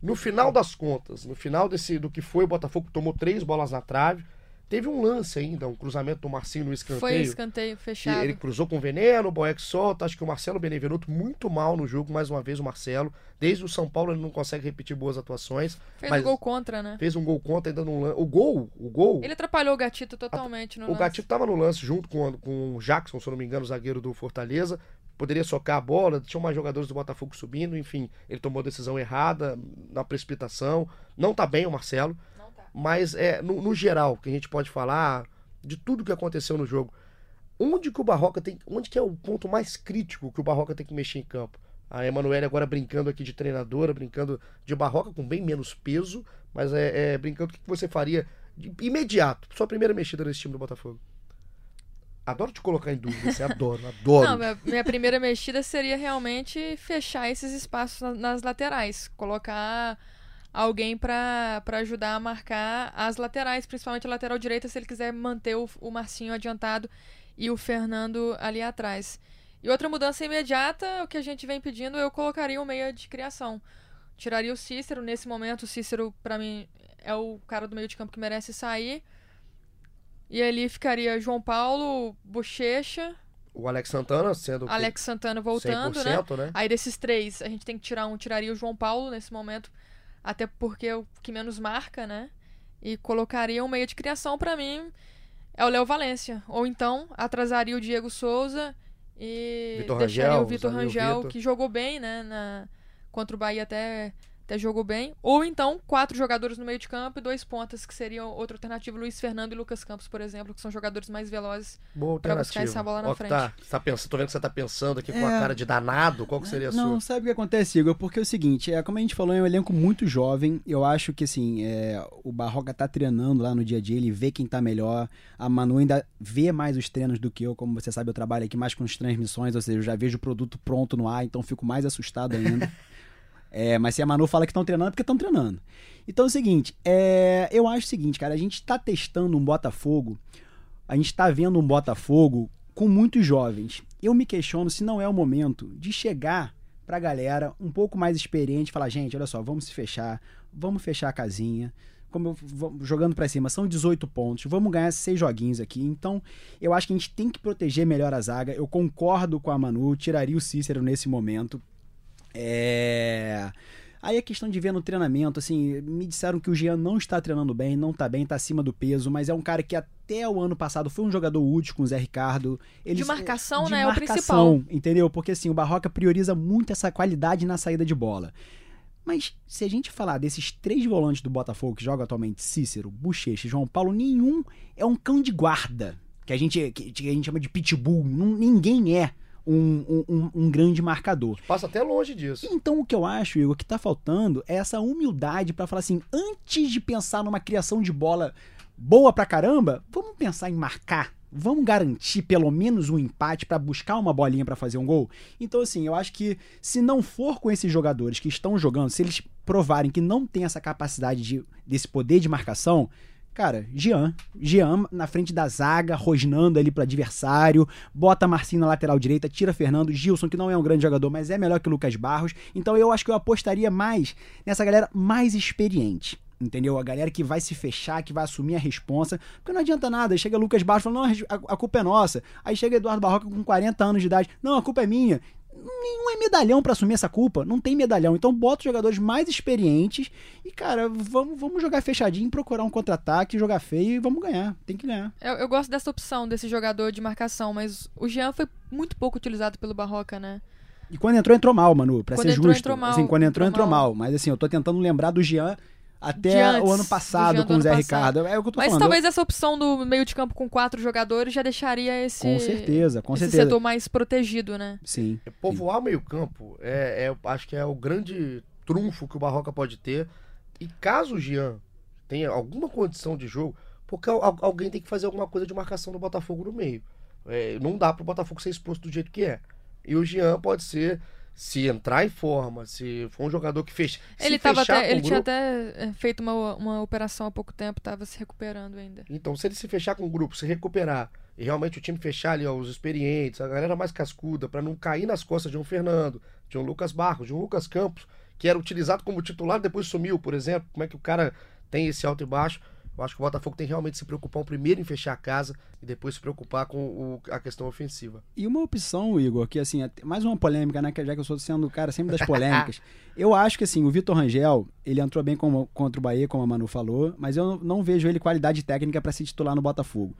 [0.03, 3.71] No final das contas, no final desse do que foi, o Botafogo tomou três bolas
[3.71, 4.25] na trave
[4.69, 7.01] Teve um lance ainda, um cruzamento do Marcinho no escanteio.
[7.01, 8.25] Foi escanteio fechado.
[8.25, 10.05] Ele cruzou com veneno, o Boeck solta.
[10.05, 13.13] Acho que o Marcelo Benevenuto muito mal no jogo, mais uma vez o Marcelo.
[13.39, 15.79] Desde o São Paulo ele não consegue repetir boas atuações.
[15.99, 16.97] Fez um gol contra, né?
[16.99, 18.21] Fez um gol contra ainda no lance.
[18.21, 19.21] O gol, o gol.
[19.23, 21.01] Ele atrapalhou o Gatito totalmente no O lance.
[21.01, 23.69] Gatito tava no lance junto com, com o Jackson, se eu não me engano, o
[23.69, 24.81] zagueiro do Fortaleza.
[25.17, 28.99] Poderia socar a bola, tinha mais jogadores do Botafogo subindo, enfim, ele tomou a decisão
[28.99, 29.59] errada
[29.91, 30.87] na precipitação.
[31.17, 32.17] Não tá bem o Marcelo.
[32.79, 35.25] Mas é, no, no geral, que a gente pode falar,
[35.65, 36.93] de tudo que aconteceu no jogo.
[37.59, 38.59] Onde que o Barroca tem.
[38.67, 41.59] Onde que é o ponto mais crítico que o Barroca tem que mexer em campo?
[41.89, 46.23] A Emanuele agora brincando aqui de treinadora, brincando de Barroca com bem menos peso,
[46.53, 50.53] mas é, é brincando o que você faria de imediato, sua primeira mexida nesse time
[50.53, 51.01] do Botafogo.
[52.27, 54.29] Adoro te colocar em dúvida, você adoro, adoro.
[54.29, 59.97] Não, minha, minha, primeira mexida seria realmente fechar esses espaços nas laterais, colocar
[60.57, 65.55] alguém para ajudar a marcar as laterais, principalmente a lateral direita, se ele quiser manter
[65.55, 66.89] o, o Marcinho adiantado
[67.37, 69.21] e o Fernando ali atrás.
[69.63, 73.07] E outra mudança imediata, o que a gente vem pedindo, eu colocaria um meia de
[73.07, 73.61] criação.
[74.17, 76.67] Tiraria o Cícero, nesse momento o Cícero, para mim,
[77.03, 79.03] é o cara do meio de campo que merece sair.
[80.31, 83.15] E ali ficaria João Paulo, Bochecha,
[83.53, 86.17] O Alex Santana sendo Alex Santana voltando, né?
[86.17, 86.51] 100%, né?
[86.55, 89.71] Aí desses três, a gente tem que tirar um, tiraria o João Paulo nesse momento,
[90.27, 92.29] até porque é o que menos marca, né?
[92.83, 94.93] E colocaria um meio de criação pra mim
[95.55, 98.75] é o Léo Valência, ou então atrasaria o Diego Souza
[99.17, 101.31] e Vitor deixaria Rangel, o Vitor Rangel, Vitor.
[101.31, 102.69] que jogou bem, né, na
[103.11, 104.13] contra o Bahia até
[104.47, 107.93] até jogou bem, ou então quatro jogadores no meio de campo e dois pontas que
[107.93, 111.81] seriam outra alternativa, Luiz Fernando e Lucas Campos, por exemplo, que são jogadores mais velozes.
[112.01, 112.45] Alternativa.
[112.45, 113.31] buscar essa bola na Ó, que frente.
[113.31, 115.41] Tá, você tá pensando, tô vendo que você tá pensando aqui com uma É.
[115.41, 116.25] cara de danado.
[116.27, 117.01] Qual que seria a Não, sua?
[117.01, 117.97] sabe o que acontece, Igor?
[117.97, 120.61] Porque é o seguinte, é, como a gente falou, é um elenco muito jovem.
[120.65, 124.13] Eu acho que, assim, é, o Barroca tá treinando lá no dia a dia, ele
[124.13, 125.09] vê quem tá melhor.
[125.37, 127.57] A Manu ainda vê mais os treinos do que eu.
[127.57, 130.17] Como você sabe, eu trabalho aqui mais com as transmissões, ou seja, eu já vejo
[130.19, 132.71] o produto pronto no ar, então fico mais assustado ainda.
[133.59, 135.59] É, mas se a Manu fala que estão treinando, é porque estão treinando.
[136.07, 139.43] Então é o seguinte, é, eu acho o seguinte, cara, a gente tá testando um
[139.43, 140.19] Botafogo,
[140.87, 143.83] a gente tá vendo um Botafogo com muitos jovens.
[144.03, 146.55] Eu me questiono se não é o momento de chegar
[146.87, 150.21] pra galera um pouco mais experiente falar, gente, olha só, vamos se fechar,
[150.53, 151.73] vamos fechar a casinha.
[152.11, 152.37] Como
[152.83, 155.81] jogando pra cima, são 18 pontos, vamos ganhar seis joguinhos aqui.
[155.81, 156.23] Então,
[156.61, 158.53] eu acho que a gente tem que proteger melhor a zaga.
[158.53, 161.59] Eu concordo com a Manu, tiraria o Cícero nesse momento.
[162.37, 163.51] É.
[164.03, 167.21] Aí a questão de ver no treinamento, assim, me disseram que o Jean não está
[167.21, 170.29] treinando bem, não tá bem, tá acima do peso, mas é um cara que até
[170.29, 172.61] o ano passado foi um jogador útil com o Zé Ricardo.
[172.85, 175.11] Eles- De marcação, de né, é o marcação, Entendeu?
[175.11, 178.33] Porque assim, o Barroca prioriza muito essa qualidade na saída de bola.
[179.05, 183.47] Mas se a gente falar desses três volantes do Botafogo que jogam atualmente, Cícero, Bochecha
[183.47, 184.45] e João Paulo, nenhum
[184.77, 188.05] é um cão de guarda, que a gente, que, que a gente chama de pitbull.
[188.05, 189.13] Ninguém é
[189.47, 191.39] um- um- um- grande marcador.
[191.47, 192.49] Passa até longe disso.
[192.51, 196.01] Então o que eu acho, Igor, que tá faltando é essa humildade pra falar assim,
[196.13, 198.35] antes de pensar numa criação de bola
[198.77, 201.15] boa pra caramba, vamos pensar em marcar.
[201.33, 205.11] Vamos garantir pelo menos um empate pra buscar uma bolinha pra fazer um gol?
[205.39, 209.03] Então, assim, eu acho que se não for com esses jogadores que estão jogando, se
[209.03, 212.89] eles provarem que não tem essa capacidade de, desse poder de marcação,
[213.37, 214.15] cara, Jean.
[214.41, 219.53] Jean na frente da zaga, rosnando ali pro adversário, bota Marcinho na lateral direita, tira
[219.53, 222.33] Fernando, Gilson, que não é um grande jogador, mas é melhor que o Lucas Barros.
[222.55, 224.17] Então eu acho que eu apostaria mais
[224.47, 226.19] nessa galera mais experiente.
[226.39, 226.79] Entendeu?
[226.79, 229.19] A galera que vai se fechar, que vai assumir a responsa.
[229.37, 230.15] Porque não adianta nada.
[230.15, 232.23] Aí chega Lucas Barros falando, não, a culpa é nossa.
[232.45, 234.29] Aí chega Eduardo Barroca com 40 anos de idade.
[234.43, 235.21] Não, a culpa é minha.
[235.67, 237.45] Nenhum é medalhão pra assumir essa culpa.
[237.45, 238.15] Não tem medalhão.
[238.15, 240.11] Então bota os jogadores mais experientes
[240.45, 244.55] e, cara, vamos, vamos jogar fechadinho, procurar um contra-ataque, jogar feio e vamos ganhar.
[244.65, 245.13] Tem que ganhar.
[245.21, 249.19] Eu, eu gosto dessa opção, desse jogador de marcação, mas o Jean foi muito pouco
[249.19, 250.41] utilizado pelo Barroca, né?
[250.89, 252.61] E quando entrou, entrou mal, Manu, pra Quando ser entrou, justo.
[252.61, 253.89] entrou mal, assim, quando entrou, entrou entrou mal.
[253.89, 253.95] mal.
[253.95, 255.57] Mas assim, eu tô tentando lembrar do Jean
[256.11, 257.75] até antes, o ano do passado com o Zé.
[257.75, 258.27] Ricardo.
[258.27, 258.81] É o que eu tô Mas falando.
[258.81, 263.03] talvez essa opção do meio de campo com quatro jogadores já deixaria esse, Com certeza,
[263.03, 263.43] com esse certeza.
[263.45, 264.79] setor mais protegido, né?
[264.85, 265.21] Sim.
[265.41, 269.77] Povoar o meio-campo é, é- acho que é o grande trunfo que o Barroca pode
[269.79, 270.09] ter.
[270.61, 271.57] E caso o Jean
[272.09, 273.55] tenha alguma condição de jogo,
[273.87, 276.83] porque al- alguém tem que fazer alguma coisa de marcação do Botafogo no meio.
[277.27, 279.41] É, não dá pro Botafogo ser exposto do jeito que é.
[279.85, 281.01] E o Jean pode ser,
[281.37, 285.21] se entrar em forma, se for um jogador que se Ele, tava até, ele tinha
[285.21, 289.05] grupo- até é, feito uma, uma operação há pouco tempo, tava se recuperando ainda.
[289.11, 292.33] Então, se ele se fechar com o grupo, se recuperar e realmente o time fechar
[292.33, 295.63] ali, ó, os experientes, a galera mais cascuda, pra não cair nas costas de um
[295.63, 298.07] Fernando, de um Lucas Barros, de um Lucas Campos,
[298.39, 300.67] que era utilizado como titular depois sumiu, por exemplo.
[300.73, 301.35] Como é que o cara
[301.71, 302.61] tem esse alto e baixo?
[302.97, 305.87] Eu acho que o Botafogo tem realmente se preocupar primeiro em fechar a casa e
[305.87, 308.23] depois se preocupar com o- a questão ofensiva.
[308.37, 310.93] E uma opção, Igor, que assim, até- mais uma polêmica, né?
[310.97, 312.81] Já que eu sou sendo o cara sempre das polêmicas.
[313.17, 316.43] eu acho que assim, o Vitor Rangel, ele entrou bem como- contra o Bahia, como
[316.43, 320.15] a Manu falou, mas eu não, vejo ele qualidade técnica pra se titular no Botafogo.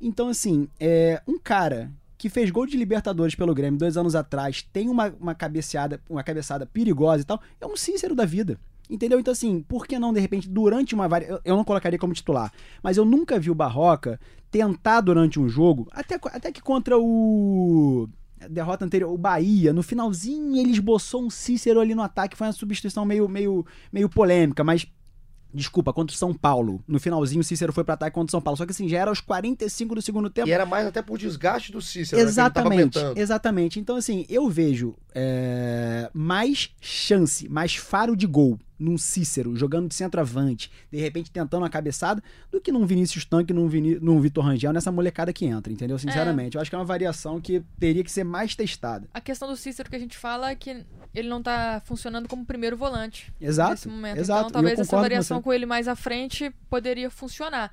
[0.00, 4.62] Então, assim, é um cara que fez gol de Libertadores pelo Grêmio dois anos atrás,
[4.62, 8.58] tem uma, uma cabeceada, uma cabeçada perigosa e tal, é um Cícero da vida.
[8.88, 9.18] Entendeu?
[9.18, 11.40] Então, assim, por que não, de repente, durante uma varia...
[11.44, 14.20] eu- não colocaria como titular, mas eu nunca vi o Barroca
[14.50, 18.08] tentar durante um jogo, até, até que contra o.
[18.40, 22.46] a derrota anterior, o Bahia, no finalzinho ele esboçou um Cícero ali no ataque, foi
[22.46, 24.86] uma substituição meio, meio, meio polêmica, mas.
[25.56, 26.82] Desculpa, contra o São Paulo.
[26.84, 28.56] No finalzinho, o Cícero foi para ataque contra o São Paulo.
[28.56, 30.48] Só que assim, já era aos 45 do segundo tempo.
[30.48, 33.20] E era mais até por desgaste do Cícero, né, Exatamente, aguentando.
[33.20, 33.78] exatamente.
[33.78, 39.94] Então, assim, eu vejo é, mais chance, mais faro de gol num Cícero, jogando de
[39.94, 44.44] centroavante, de repente tentando uma cabeçada, do que num Vinícius Tanque, num, Viní num Vitor
[44.44, 45.98] Rangel, nessa molecada que entra, entendeu?
[45.98, 46.58] Sinceramente, é.
[46.58, 49.08] eu acho que é uma variação que teria que ser mais testada.
[49.14, 50.84] A questão do Cícero que a gente fala é que
[51.14, 54.18] ele não tá funcionando como primeiro volante exato, nesse momento.
[54.18, 57.72] Exato, então talvez essa variação com, com ele mais à frente poderia funcionar.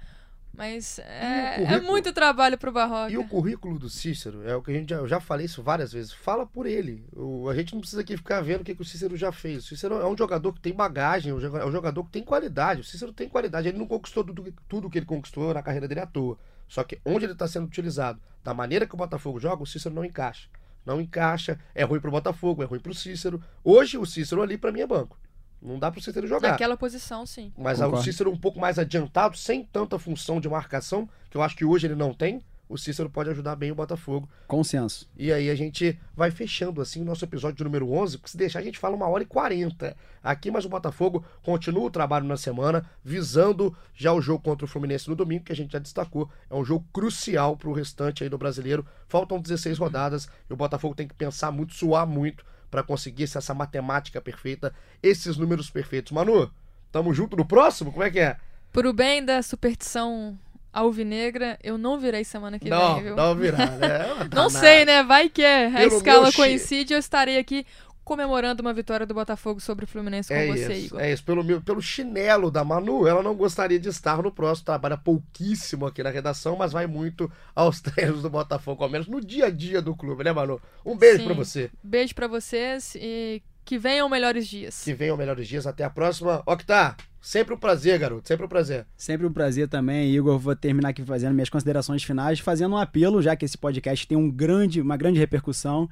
[0.53, 3.11] Mas é, é muito trabalho pro Barroca.
[3.11, 5.63] E o currículo do Cícero, é o que a gente já, eu já falei isso
[5.63, 6.11] várias vezes.
[6.11, 7.05] Fala por ele.
[7.15, 9.63] O, a gente não precisa aqui ficar vendo o que, que o Cícero já fez.
[9.63, 12.81] O Cícero é um jogador que tem bagagem, é um jogador que tem qualidade.
[12.81, 13.69] O Cícero tem qualidade.
[13.69, 16.37] Ele não conquistou tudo, tudo que ele conquistou na carreira dele à toa.
[16.67, 19.95] Só que onde ele está sendo utilizado, da maneira que o Botafogo joga, o Cícero
[19.95, 20.49] não encaixa.
[20.85, 23.41] Não encaixa, é ruim pro Botafogo, é ruim pro Cícero.
[23.63, 25.17] Hoje o Cícero ali para mim é banco.
[25.61, 26.51] Não dá para o Cícero jogar.
[26.51, 27.53] Naquela posição, sim.
[27.57, 27.99] Mas Concordo.
[27.99, 31.63] o Cícero um pouco mais adiantado, sem tanta função de marcação, que eu acho que
[31.63, 32.41] hoje ele não tem.
[32.67, 34.29] O Cícero pode ajudar bem o Botafogo.
[34.47, 35.05] Consenso.
[35.17, 38.59] E aí a gente vai fechando assim o nosso episódio número 11, porque se deixar
[38.59, 39.93] a gente fala uma hora e quarenta
[40.23, 44.69] aqui, mas o Botafogo continua o trabalho na semana, visando já o jogo contra o
[44.69, 46.29] Fluminense no domingo, que a gente já destacou.
[46.49, 48.85] É um jogo crucial para o restante aí do brasileiro.
[49.05, 53.53] Faltam 16 rodadas e o Botafogo tem que pensar muito, suar muito para conseguir essa
[53.53, 56.13] matemática perfeita, esses números perfeitos.
[56.13, 56.49] Manu,
[56.91, 57.91] tamo junto no próximo?
[57.91, 58.37] Como é que é?
[58.71, 60.39] Pro bem da superstição
[60.71, 63.15] alvinegra, eu não virei semana que não, vem, viu?
[63.15, 63.99] Não, virar, né?
[64.33, 65.03] não sei, né?
[65.03, 65.65] Vai que é.
[65.67, 67.65] a escala coincide, eu estarei aqui
[68.03, 70.99] comemorando uma vitória do Botafogo sobre o Fluminense com é você, isso, Igor.
[70.99, 74.65] É isso, pelo, meu, pelo chinelo da Manu, ela não gostaria de estar no próximo,
[74.65, 79.21] trabalha pouquíssimo aqui na redação, mas vai muito aos treinos do Botafogo, ao menos no
[79.21, 80.61] dia a dia do clube, né, Manu?
[80.85, 81.69] Um beijo para você.
[81.83, 84.83] Beijo para vocês e que venham melhores dias.
[84.83, 86.41] Que venham melhores dias, até a próxima.
[86.45, 88.85] Octa, sempre um prazer, garoto, sempre um prazer.
[88.97, 90.37] Sempre um prazer também, Igor.
[90.39, 94.17] Vou terminar aqui fazendo minhas considerações finais, fazendo um apelo, já que esse podcast tem
[94.17, 95.89] um grande, uma grande repercussão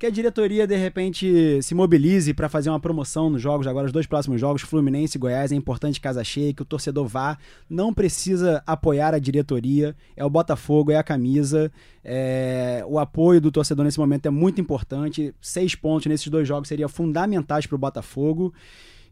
[0.00, 3.92] que a diretoria de repente se mobilize para fazer uma promoção nos jogos, agora os
[3.92, 7.36] dois próximos jogos, Fluminense e Goiás, é importante casa cheia, que o torcedor vá,
[7.68, 11.70] não precisa apoiar a diretoria, é o Botafogo, é a camisa,
[12.02, 12.82] é...
[12.88, 16.88] o apoio do torcedor nesse momento é muito importante, seis pontos nesses dois jogos seriam
[16.88, 18.54] fundamentais para o Botafogo.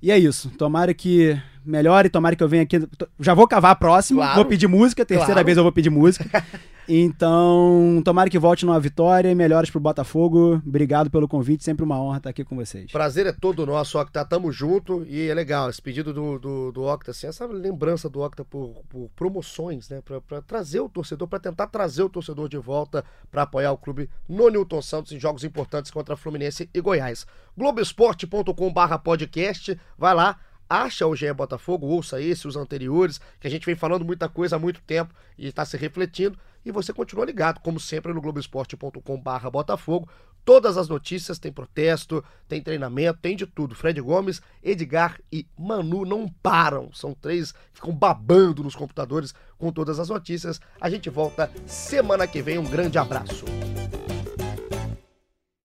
[0.01, 0.49] E é isso.
[0.57, 1.37] Tomara que
[1.67, 2.79] melhore, tomara que eu venha aqui.
[3.19, 4.37] Já vou cavar a próxima, claro.
[4.37, 5.45] vou pedir música, terceira claro.
[5.45, 6.43] vez eu vou pedir música.
[6.89, 10.63] Então, tomara que volte numa vitória e melhores pro Botafogo.
[10.67, 12.91] Obrigado pelo convite, sempre uma honra estar aqui com vocês.
[12.91, 14.25] Prazer é todo nosso, Octa.
[14.25, 18.23] Tamo junto e é legal esse pedido do, do, do Octa, assim, essa lembrança do
[18.23, 20.01] Octa por, por promoções, né?
[20.01, 23.77] Pra, pra trazer o torcedor, para tentar trazer o torcedor de volta para apoiar o
[23.77, 27.27] clube no Newton Santos em jogos importantes contra Fluminense e Goiás.
[27.55, 33.75] Globoesporte.com/podcast, vai lá acha o GE Botafogo, ouça esse, os anteriores, que a gente vem
[33.75, 36.39] falando muita coisa há muito tempo e está se refletindo.
[36.65, 40.09] E você continua ligado, como sempre, no Globoesporte.com/barra Botafogo.
[40.45, 43.75] Todas as notícias, tem protesto, tem treinamento, tem de tudo.
[43.75, 46.91] Fred Gomes, Edgar e Manu não param.
[46.93, 50.59] São três que ficam babando nos computadores com todas as notícias.
[50.81, 52.59] A gente volta semana que vem.
[52.59, 53.45] Um grande abraço.